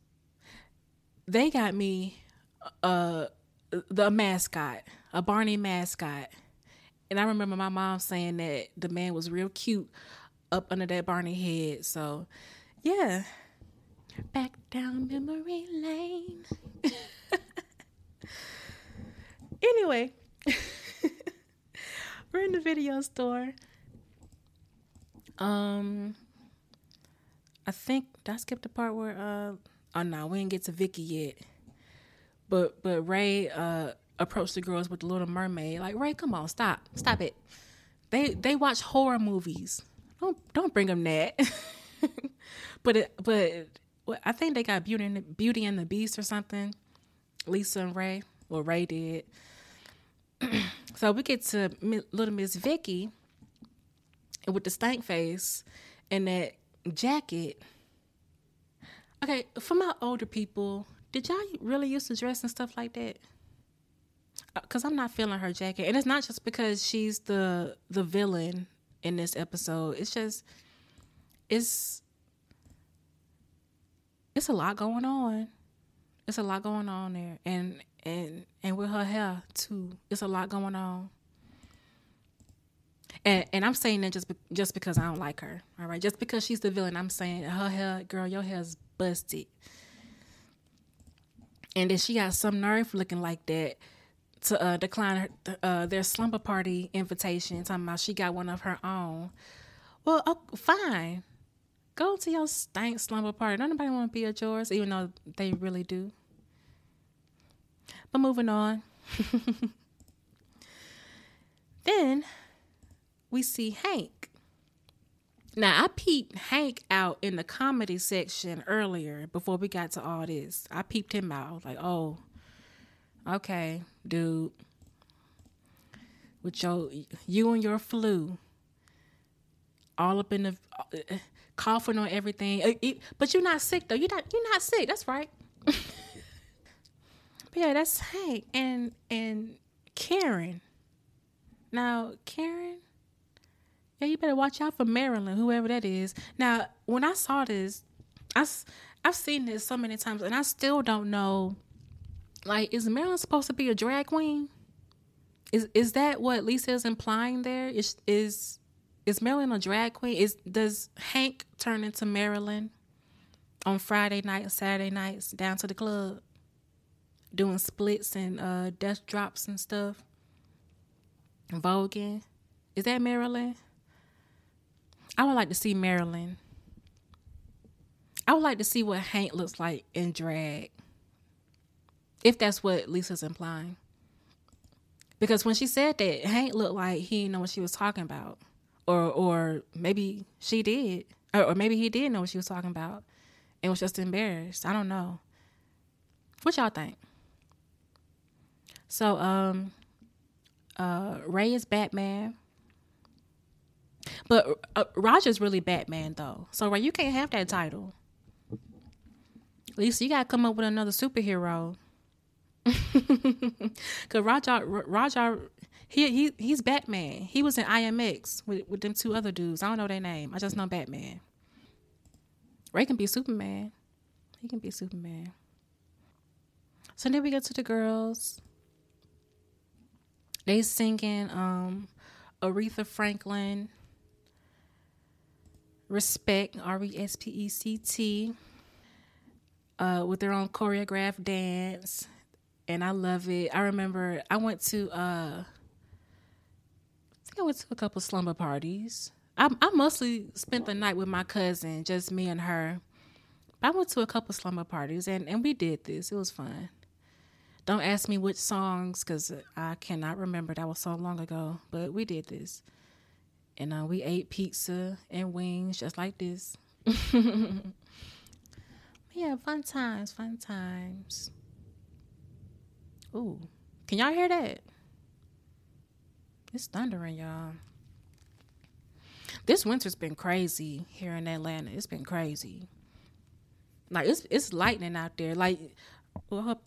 They 1.29 1.49
got 1.49 1.73
me 1.73 2.23
uh 2.83 3.27
the 3.89 4.11
mascot, 4.11 4.81
a 5.13 5.21
Barney 5.21 5.55
mascot. 5.55 6.27
And 7.09 7.21
I 7.21 7.23
remember 7.23 7.55
my 7.55 7.69
mom 7.69 7.99
saying 7.99 8.35
that 8.37 8.67
the 8.75 8.89
man 8.89 9.13
was 9.13 9.31
real 9.31 9.47
cute 9.47 9.89
up 10.51 10.67
under 10.71 10.85
that 10.87 11.05
Barney 11.05 11.35
head. 11.35 11.85
So 11.85 12.27
yeah. 12.85 13.23
Back 14.31 14.53
down 14.69 15.07
memory 15.07 15.65
lane. 15.73 16.45
anyway, 19.61 20.13
we're 22.31 22.45
in 22.45 22.53
the 22.53 22.61
video 22.61 23.01
store. 23.01 23.53
Um, 25.37 26.15
I 27.67 27.71
think 27.71 28.05
I 28.29 28.37
skip 28.37 28.61
the 28.61 28.69
part 28.69 28.95
where 28.95 29.17
uh 29.17 29.53
oh 29.95 30.03
no, 30.03 30.27
we 30.27 30.37
didn't 30.37 30.51
get 30.51 30.63
to 30.65 30.71
Vicky 30.71 31.01
yet. 31.01 31.35
But 32.47 32.81
but 32.83 33.01
Ray 33.01 33.49
uh 33.49 33.93
approached 34.19 34.55
the 34.55 34.61
girls 34.61 34.89
with 34.89 35.01
the 35.01 35.07
Little 35.07 35.27
Mermaid. 35.27 35.79
Like 35.81 35.95
Ray, 35.95 36.13
come 36.13 36.33
on, 36.33 36.47
stop, 36.47 36.87
stop 36.93 37.19
it. 37.21 37.35
They 38.11 38.29
they 38.29 38.55
watch 38.55 38.81
horror 38.81 39.19
movies. 39.19 39.81
Don't 40.21 40.37
don't 40.53 40.73
bring 40.73 40.87
them 40.87 41.03
that. 41.03 41.39
but 42.85 42.95
it, 42.95 43.19
but 43.21 44.19
I 44.23 44.31
think 44.31 44.53
they 44.53 44.63
got 44.63 44.85
Beauty 44.85 45.03
and 45.03 45.17
the, 45.17 45.21
Beauty 45.21 45.65
and 45.65 45.77
the 45.77 45.85
Beast 45.85 46.17
or 46.17 46.21
something. 46.21 46.73
Lisa 47.47 47.81
and 47.81 47.95
Ray. 47.95 48.23
Well, 48.47 48.61
Ray 48.61 48.85
did. 48.85 49.25
so 50.95 51.11
we 51.11 51.23
get 51.23 51.41
to 51.47 51.71
little 52.11 52.33
Miss 52.33 52.55
Vicky 52.55 53.09
with 54.47 54.63
the 54.63 54.69
stank 54.69 55.03
face 55.03 55.63
and 56.11 56.27
that 56.27 56.53
jacket. 56.93 57.61
Okay, 59.23 59.45
for 59.59 59.73
my 59.73 59.93
older 60.01 60.27
people, 60.27 60.85
did 61.11 61.27
y'all 61.27 61.37
really 61.59 61.87
used 61.87 62.07
to 62.07 62.15
dress 62.15 62.41
and 62.43 62.51
stuff 62.51 62.77
like 62.77 62.93
that? 62.93 63.17
Uh, 64.55 64.59
because 64.61 64.85
I'm 64.85 64.95
not 64.95 65.11
feeling 65.11 65.39
her 65.39 65.51
jacket, 65.51 65.87
and 65.87 65.97
it's 65.97 66.05
not 66.05 66.23
just 66.23 66.45
because 66.45 66.85
she's 66.85 67.19
the 67.19 67.75
the 67.89 68.03
villain 68.03 68.67
in 69.01 69.15
this 69.15 69.35
episode. 69.35 69.97
It's 69.97 70.11
just 70.11 70.43
it's 71.49 72.03
it's 74.35 74.49
a 74.49 74.53
lot 74.53 74.75
going 74.75 75.05
on. 75.05 75.47
It's 76.27 76.37
a 76.37 76.43
lot 76.43 76.63
going 76.63 76.89
on 76.89 77.13
there, 77.13 77.39
and 77.45 77.81
and 78.03 78.45
and 78.61 78.77
with 78.77 78.89
her 78.89 79.03
hair 79.03 79.43
too. 79.53 79.91
It's 80.09 80.21
a 80.21 80.27
lot 80.27 80.49
going 80.49 80.75
on. 80.75 81.09
And 83.23 83.45
and 83.53 83.63
I'm 83.65 83.73
saying 83.73 84.01
that 84.01 84.11
just 84.13 84.31
just 84.51 84.73
because 84.73 84.97
I 84.97 85.03
don't 85.03 85.19
like 85.19 85.39
her. 85.41 85.61
All 85.79 85.87
right, 85.87 86.01
just 86.01 86.19
because 86.19 86.45
she's 86.45 86.59
the 86.59 86.69
villain, 86.69 86.97
I'm 86.97 87.09
saying 87.09 87.43
her 87.43 87.69
hair, 87.69 88.03
girl, 88.07 88.27
your 88.27 88.41
hair's 88.41 88.75
busted. 88.97 89.47
And 91.75 91.89
then 91.91 91.97
she 91.97 92.13
got 92.13 92.33
some 92.33 92.61
nerve 92.61 92.93
looking 92.93 93.21
like 93.21 93.45
that 93.47 93.75
to 94.41 94.61
uh, 94.61 94.77
decline 94.77 95.29
her, 95.45 95.57
uh, 95.61 95.85
their 95.85 96.03
slumber 96.03 96.39
party 96.39 96.89
invitation, 96.93 97.63
talking 97.63 97.83
about 97.83 97.99
she 97.99 98.13
got 98.13 98.33
one 98.33 98.47
of 98.47 98.61
her 98.61 98.79
own. 98.83 99.31
Well, 100.05 100.41
fine. 100.55 101.23
Go 101.95 102.17
to 102.17 102.29
your 102.29 102.47
stank 102.47 102.99
slumber 102.99 103.31
party. 103.31 103.57
Don't 103.57 103.69
nobody 103.69 103.89
want 103.89 104.11
to 104.11 104.13
be 104.13 104.25
at 104.25 104.41
yours, 104.41 104.71
even 104.71 104.89
though 104.89 105.09
they 105.37 105.53
really 105.53 105.83
do. 105.83 106.11
But 108.11 108.19
moving 108.19 108.49
on. 108.49 108.83
then 111.85 112.25
we 113.31 113.41
see 113.41 113.71
Hank. 113.71 114.29
Now 115.55 115.85
I 115.85 115.87
peeped 115.87 116.35
Hank 116.35 116.83
out 116.91 117.17
in 117.21 117.37
the 117.37 117.43
comedy 117.43 117.97
section 117.97 118.63
earlier 118.67 119.27
before 119.27 119.55
we 119.55 119.69
got 119.69 119.91
to 119.91 120.03
all 120.03 120.25
this. 120.25 120.67
I 120.69 120.81
peeped 120.81 121.13
him 121.13 121.31
out 121.31 121.63
like, 121.63 121.77
oh, 121.79 122.17
okay, 123.25 123.83
dude, 124.05 124.51
with 126.43 126.61
your 126.61 126.89
you 127.25 127.53
and 127.53 127.63
your 127.63 127.79
flu, 127.79 128.37
all 129.97 130.19
up 130.19 130.33
in 130.33 130.43
the 130.43 130.55
uh, 130.79 131.15
coughing 131.55 131.97
on 131.97 132.09
everything. 132.09 132.63
Uh, 132.63 132.93
but 133.17 133.33
you're 133.33 133.43
not 133.43 133.61
sick 133.61 133.87
though. 133.87 133.95
You're 133.95 134.09
not. 134.11 134.25
You're 134.31 134.51
not 134.51 134.61
sick. 134.61 134.87
That's 134.87 135.07
right. 135.07 135.29
but 135.65 135.75
yeah, 137.53 137.73
that's 137.73 137.99
Hank 137.99 138.45
and 138.53 138.91
and 139.09 139.55
Karen. 139.95 140.61
Now 141.71 142.13
Karen 142.25 142.77
yeah, 143.99 144.07
you 144.07 144.17
better 144.17 144.35
watch 144.35 144.59
out 144.61 144.75
for 144.75 144.85
Marilyn, 144.85 145.37
whoever 145.37 145.67
that 145.69 145.85
is. 145.85 146.13
Now, 146.37 146.67
when 146.85 147.03
I 147.03 147.13
saw 147.13 147.45
this, 147.45 147.83
I, 148.35 148.45
I've 149.03 149.15
seen 149.15 149.45
this 149.45 149.65
so 149.65 149.77
many 149.77 149.95
times, 149.97 150.21
and 150.21 150.35
I 150.35 150.41
still 150.41 150.81
don't 150.81 151.09
know. 151.09 151.55
Like, 152.45 152.73
is 152.73 152.87
Marilyn 152.87 153.17
supposed 153.17 153.47
to 153.47 153.53
be 153.53 153.69
a 153.69 153.75
drag 153.75 154.07
queen? 154.07 154.49
Is 155.51 155.69
is 155.73 155.93
that 155.93 156.19
what 156.19 156.43
Lisa 156.43 156.71
is 156.71 156.85
implying 156.85 157.43
there? 157.43 157.69
Is 157.69 157.95
is 158.05 158.59
is 159.05 159.21
Marilyn 159.21 159.51
a 159.51 159.59
drag 159.59 159.93
queen? 159.93 160.17
Is 160.17 160.35
does 160.49 160.89
Hank 160.97 161.45
turn 161.59 161.83
into 161.83 162.05
Marilyn 162.05 162.71
on 163.65 163.79
Friday 163.79 164.21
night 164.23 164.43
and 164.43 164.51
Saturday 164.51 164.89
nights 164.89 165.31
down 165.31 165.57
to 165.57 165.67
the 165.67 165.73
club, 165.73 166.21
doing 167.33 167.57
splits 167.57 168.15
and 168.15 168.39
uh, 168.39 168.71
death 168.71 169.05
drops 169.05 169.47
and 169.47 169.59
stuff, 169.59 170.03
voguing? 171.51 172.21
Is 172.75 172.85
that 172.85 173.01
Marilyn? 173.01 173.55
I 175.17 175.23
would 175.23 175.33
like 175.33 175.49
to 175.49 175.55
see 175.55 175.73
Marilyn. 175.73 176.37
I 178.27 178.33
would 178.33 178.43
like 178.43 178.57
to 178.57 178.63
see 178.63 178.83
what 178.83 178.99
Hank 178.99 179.33
looks 179.33 179.59
like 179.59 179.85
in 179.93 180.11
drag. 180.11 180.71
If 182.23 182.39
that's 182.39 182.63
what 182.63 182.89
Lisa's 182.89 183.21
implying. 183.21 183.77
Because 185.19 185.45
when 185.45 185.55
she 185.55 185.67
said 185.67 185.99
that, 185.99 186.25
Hank 186.25 186.55
looked 186.55 186.73
like 186.73 187.01
he 187.01 187.21
didn't 187.21 187.33
know 187.33 187.39
what 187.41 187.51
she 187.51 187.61
was 187.61 187.71
talking 187.71 188.03
about. 188.03 188.39
Or 188.87 189.01
or 189.11 189.63
maybe 189.73 190.25
she 190.39 190.61
did. 190.63 191.05
Or, 191.33 191.43
or 191.43 191.55
maybe 191.55 191.75
he 191.75 191.89
did 191.89 192.11
know 192.11 192.21
what 192.21 192.29
she 192.29 192.37
was 192.37 192.45
talking 192.45 192.69
about 192.69 193.03
and 193.61 193.71
was 193.71 193.79
just 193.79 193.99
embarrassed. 193.99 194.65
I 194.65 194.73
don't 194.73 194.87
know. 194.87 195.19
What 196.43 196.57
y'all 196.57 196.69
think? 196.69 196.97
So 198.87 199.17
um 199.17 199.71
uh 200.77 201.19
Ray 201.25 201.53
is 201.53 201.65
Batman. 201.65 202.35
But 204.27 204.47
uh, 204.75 204.85
Roger's 204.95 205.41
really 205.41 205.59
Batman 205.59 206.13
though, 206.15 206.47
so 206.51 206.69
right, 206.69 206.81
you 206.81 206.91
can't 206.91 207.13
have 207.13 207.31
that 207.31 207.47
title. 207.47 207.93
Lisa, 209.77 210.03
you 210.03 210.09
gotta 210.09 210.25
come 210.25 210.45
up 210.45 210.55
with 210.55 210.65
another 210.65 210.91
superhero. 210.91 211.75
Cause 214.09 214.21
Roger, 214.23 214.65
Roger, 214.65 215.51
he 215.87 216.09
he 216.11 216.31
he's 216.37 216.61
Batman. 216.61 217.23
He 217.23 217.43
was 217.43 217.57
in 217.57 217.65
IMX 217.65 218.41
with 218.45 218.67
with 218.67 218.81
them 218.81 218.93
two 218.93 219.13
other 219.13 219.31
dudes. 219.31 219.63
I 219.63 219.67
don't 219.69 219.77
know 219.77 219.87
their 219.87 219.99
name. 219.99 220.33
I 220.33 220.39
just 220.39 220.55
know 220.55 220.65
Batman. 220.67 221.19
Ray 222.73 222.85
can 222.85 222.95
be 222.95 223.07
Superman. 223.07 223.71
He 224.41 224.47
can 224.47 224.59
be 224.59 224.71
Superman. 224.71 225.31
So 226.95 227.09
then 227.09 227.23
we 227.23 227.29
get 227.29 227.43
to 227.45 227.53
the 227.53 227.63
girls. 227.63 228.41
They 230.45 230.61
singing 230.61 231.29
um 231.31 231.87
Aretha 232.41 232.85
Franklin 232.85 233.69
Respect, 235.87 236.57
R 236.63 236.83
E 236.83 236.95
S 236.97 237.15
P 237.15 237.29
E 237.29 237.47
C 237.47 237.77
T, 237.77 238.33
uh, 239.77 240.03
with 240.07 240.19
their 240.19 240.31
own 240.31 240.49
choreographed 240.49 241.23
dance. 241.23 242.07
And 242.67 242.83
I 242.83 242.89
love 242.91 243.29
it. 243.29 243.55
I 243.55 243.61
remember 243.61 244.23
I 244.29 244.37
went 244.37 244.61
to, 244.61 244.89
uh, 244.89 245.43
I 247.37 247.43
went 247.43 247.57
to 247.57 247.67
a 247.71 247.75
couple 247.75 248.01
slumber 248.01 248.33
parties. 248.33 249.11
I, 249.37 249.49
I 249.61 249.69
mostly 249.71 250.27
spent 250.35 250.65
the 250.65 250.73
night 250.73 250.95
with 250.95 251.07
my 251.07 251.23
cousin, 251.23 251.83
just 251.83 252.11
me 252.11 252.27
and 252.27 252.41
her. 252.41 252.79
I 253.61 253.71
went 253.71 253.89
to 253.89 254.01
a 254.01 254.07
couple 254.07 254.33
slumber 254.33 254.63
parties 254.63 255.07
and, 255.07 255.27
and 255.27 255.43
we 255.43 255.53
did 255.53 255.83
this. 255.83 256.11
It 256.11 256.15
was 256.15 256.31
fun. 256.31 256.69
Don't 257.65 257.81
ask 257.81 258.07
me 258.07 258.17
which 258.17 258.37
songs 258.37 259.03
because 259.03 259.33
I 259.57 259.75
cannot 259.75 260.17
remember. 260.17 260.53
That 260.53 260.67
was 260.67 260.79
so 260.79 260.95
long 260.95 261.19
ago, 261.19 261.59
but 261.71 261.93
we 261.93 262.05
did 262.05 262.27
this 262.27 262.61
and 263.57 263.73
uh, 263.73 263.85
we 263.85 264.03
ate 264.03 264.29
pizza 264.29 264.97
and 265.09 265.33
wings 265.33 265.79
just 265.79 265.97
like 265.97 266.17
this. 266.17 266.57
yeah, 269.13 269.35
fun 269.43 269.63
times, 269.63 270.11
fun 270.11 270.37
times. 270.37 271.31
Ooh, 273.15 273.39
can 273.87 273.97
y'all 273.97 274.11
hear 274.11 274.27
that? 274.29 274.59
It's 276.55 276.67
thundering, 276.67 277.17
y'all. 277.17 277.51
This 279.45 279.65
winter's 279.65 279.93
been 279.93 280.15
crazy 280.15 280.85
here 280.89 281.13
in 281.13 281.27
Atlanta. 281.27 281.69
It's 281.69 281.85
been 281.85 282.05
crazy. 282.05 282.69
Like 283.89 284.07
it's 284.07 284.25
it's 284.31 284.53
lightning 284.53 284.95
out 284.95 285.17
there. 285.17 285.35
Like, 285.35 285.59
well, 286.29 286.61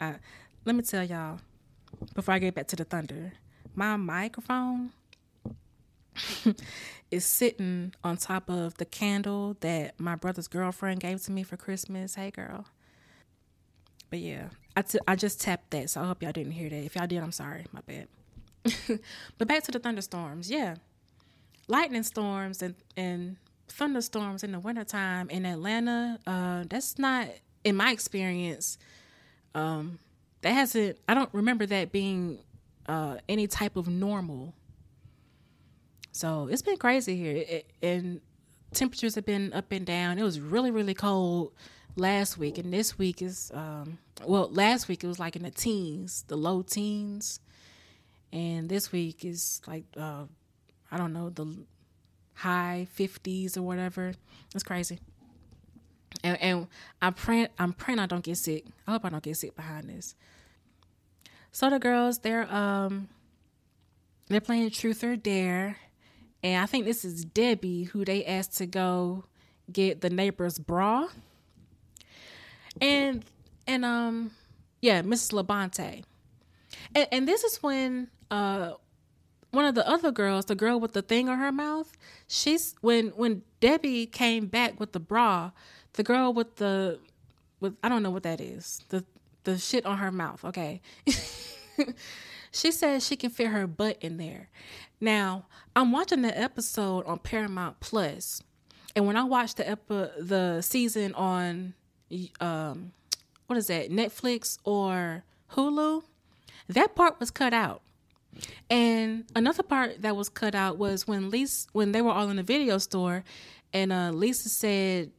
uh, 0.00 0.14
let 0.64 0.74
me 0.74 0.82
tell 0.82 1.04
y'all 1.04 1.38
before 2.12 2.34
I 2.34 2.40
get 2.40 2.56
back 2.56 2.66
to 2.68 2.76
the 2.76 2.82
thunder. 2.82 3.34
My 3.72 3.94
microphone 3.96 4.90
is 7.12 7.24
sitting 7.24 7.94
on 8.02 8.16
top 8.16 8.50
of 8.50 8.78
the 8.78 8.84
candle 8.84 9.56
that 9.60 10.00
my 10.00 10.16
brother's 10.16 10.48
girlfriend 10.48 10.98
gave 10.98 11.22
to 11.22 11.30
me 11.30 11.44
for 11.44 11.56
Christmas. 11.56 12.16
Hey, 12.16 12.32
girl. 12.32 12.64
But 14.10 14.18
yeah, 14.18 14.48
I, 14.74 14.82
t- 14.82 14.98
I 15.06 15.14
just 15.14 15.40
tapped 15.40 15.70
that, 15.70 15.88
so 15.88 16.02
I 16.02 16.06
hope 16.08 16.20
y'all 16.20 16.32
didn't 16.32 16.52
hear 16.52 16.68
that. 16.68 16.84
If 16.84 16.96
y'all 16.96 17.06
did, 17.06 17.22
I'm 17.22 17.30
sorry. 17.30 17.66
My 17.70 17.80
bad. 17.82 18.08
but 19.38 19.48
back 19.48 19.62
to 19.64 19.72
the 19.72 19.78
thunderstorms. 19.78 20.50
Yeah. 20.50 20.76
Lightning 21.68 22.02
storms 22.02 22.62
and, 22.62 22.74
and 22.96 23.36
thunderstorms 23.68 24.42
in 24.42 24.52
the 24.52 24.58
wintertime 24.58 25.30
in 25.30 25.46
Atlanta, 25.46 26.18
uh, 26.26 26.64
that's 26.68 26.98
not, 26.98 27.28
in 27.64 27.76
my 27.76 27.92
experience, 27.92 28.78
um, 29.54 29.98
that 30.42 30.52
hasn't, 30.52 30.98
I 31.08 31.14
don't 31.14 31.32
remember 31.32 31.66
that 31.66 31.92
being 31.92 32.38
uh, 32.86 33.18
any 33.28 33.46
type 33.46 33.76
of 33.76 33.86
normal 33.88 34.54
so 36.12 36.48
it's 36.50 36.62
been 36.62 36.76
crazy 36.76 37.16
here, 37.16 37.36
it, 37.36 37.70
and 37.82 38.20
temperatures 38.72 39.14
have 39.14 39.24
been 39.26 39.52
up 39.52 39.70
and 39.72 39.86
down. 39.86 40.18
It 40.18 40.22
was 40.22 40.40
really 40.40 40.70
really 40.70 40.94
cold 40.94 41.52
last 41.96 42.36
week, 42.36 42.58
and 42.58 42.72
this 42.72 42.98
week 42.98 43.22
is 43.22 43.50
um, 43.54 43.98
well, 44.26 44.48
last 44.50 44.88
week 44.88 45.04
it 45.04 45.06
was 45.06 45.18
like 45.18 45.36
in 45.36 45.42
the 45.42 45.50
teens, 45.50 46.24
the 46.28 46.36
low 46.36 46.62
teens, 46.62 47.40
and 48.32 48.68
this 48.68 48.92
week 48.92 49.24
is 49.24 49.60
like 49.66 49.84
uh, 49.96 50.24
I 50.90 50.96
don't 50.96 51.12
know 51.12 51.30
the 51.30 51.64
high 52.34 52.86
fifties 52.92 53.56
or 53.56 53.62
whatever. 53.62 54.12
It's 54.54 54.64
crazy. 54.64 54.98
And, 56.24 56.40
and 56.40 56.66
I'm 57.00 57.14
praying 57.14 57.48
I'm 57.58 57.72
praying 57.72 57.98
I 57.98 58.06
don't 58.06 58.24
get 58.24 58.36
sick. 58.36 58.64
I 58.86 58.92
hope 58.92 59.04
I 59.04 59.08
don't 59.08 59.22
get 59.22 59.36
sick 59.36 59.54
behind 59.56 59.88
this. 59.88 60.14
So 61.52 61.68
the 61.70 61.78
girls, 61.78 62.18
they're 62.18 62.50
um 62.52 63.08
they're 64.28 64.40
playing 64.40 64.70
Truth 64.70 65.02
or 65.02 65.16
Dare 65.16 65.76
and 66.42 66.62
I 66.62 66.66
think 66.66 66.84
this 66.84 67.04
is 67.04 67.24
Debbie 67.24 67.84
who 67.84 68.04
they 68.04 68.24
asked 68.24 68.56
to 68.58 68.66
go 68.66 69.24
get 69.70 70.00
the 70.00 70.10
neighbor's 70.10 70.58
bra. 70.58 71.08
and 72.80 73.24
and 73.66 73.84
um 73.84 74.30
yeah, 74.80 75.02
Mrs. 75.02 75.32
Labonte. 75.32 76.04
And 76.94 77.08
and 77.12 77.28
this 77.28 77.44
is 77.44 77.62
when 77.62 78.08
uh 78.30 78.72
one 79.50 79.64
of 79.64 79.74
the 79.74 79.86
other 79.88 80.12
girls, 80.12 80.44
the 80.44 80.54
girl 80.54 80.78
with 80.78 80.92
the 80.92 81.02
thing 81.02 81.28
on 81.28 81.38
her 81.38 81.52
mouth, 81.52 81.96
she's 82.28 82.74
when 82.80 83.08
when 83.08 83.42
Debbie 83.60 84.06
came 84.06 84.46
back 84.46 84.78
with 84.78 84.92
the 84.92 85.00
bra, 85.00 85.50
the 85.94 86.02
girl 86.02 86.32
with 86.32 86.56
the 86.56 86.98
with 87.60 87.76
I 87.82 87.88
don't 87.88 88.02
know 88.02 88.10
what 88.10 88.22
that 88.22 88.40
is. 88.40 88.82
The 88.88 89.04
the 89.44 89.58
shit 89.58 89.86
on 89.86 89.98
her 89.98 90.12
mouth, 90.12 90.44
okay. 90.44 90.80
she 92.52 92.70
says 92.70 93.06
she 93.06 93.16
can 93.16 93.30
fit 93.30 93.48
her 93.48 93.66
butt 93.66 93.96
in 94.00 94.18
there. 94.18 94.50
Now, 95.00 95.46
I'm 95.74 95.92
watching 95.92 96.22
the 96.22 96.38
episode 96.38 97.06
on 97.06 97.18
Paramount 97.18 97.80
Plus, 97.80 98.42
and 98.94 99.06
when 99.06 99.16
I 99.16 99.24
watched 99.24 99.56
the 99.56 99.68
epi- 99.68 100.10
the 100.20 100.60
season 100.62 101.14
on 101.14 101.74
um 102.40 102.92
what 103.46 103.56
is 103.56 103.66
that, 103.66 103.90
Netflix 103.90 104.58
or 104.62 105.24
Hulu, 105.52 106.04
that 106.68 106.94
part 106.94 107.18
was 107.18 107.32
cut 107.32 107.52
out. 107.52 107.82
And 108.68 109.24
another 109.34 109.62
part 109.62 110.02
that 110.02 110.16
was 110.16 110.28
cut 110.28 110.54
out 110.54 110.78
was 110.78 111.06
when 111.06 111.30
Lisa 111.30 111.68
when 111.72 111.92
they 111.92 112.02
were 112.02 112.12
all 112.12 112.28
in 112.30 112.36
the 112.36 112.42
video 112.42 112.78
store 112.78 113.24
and 113.72 113.92
uh, 113.92 114.10
Lisa 114.12 114.48
said 114.48 115.10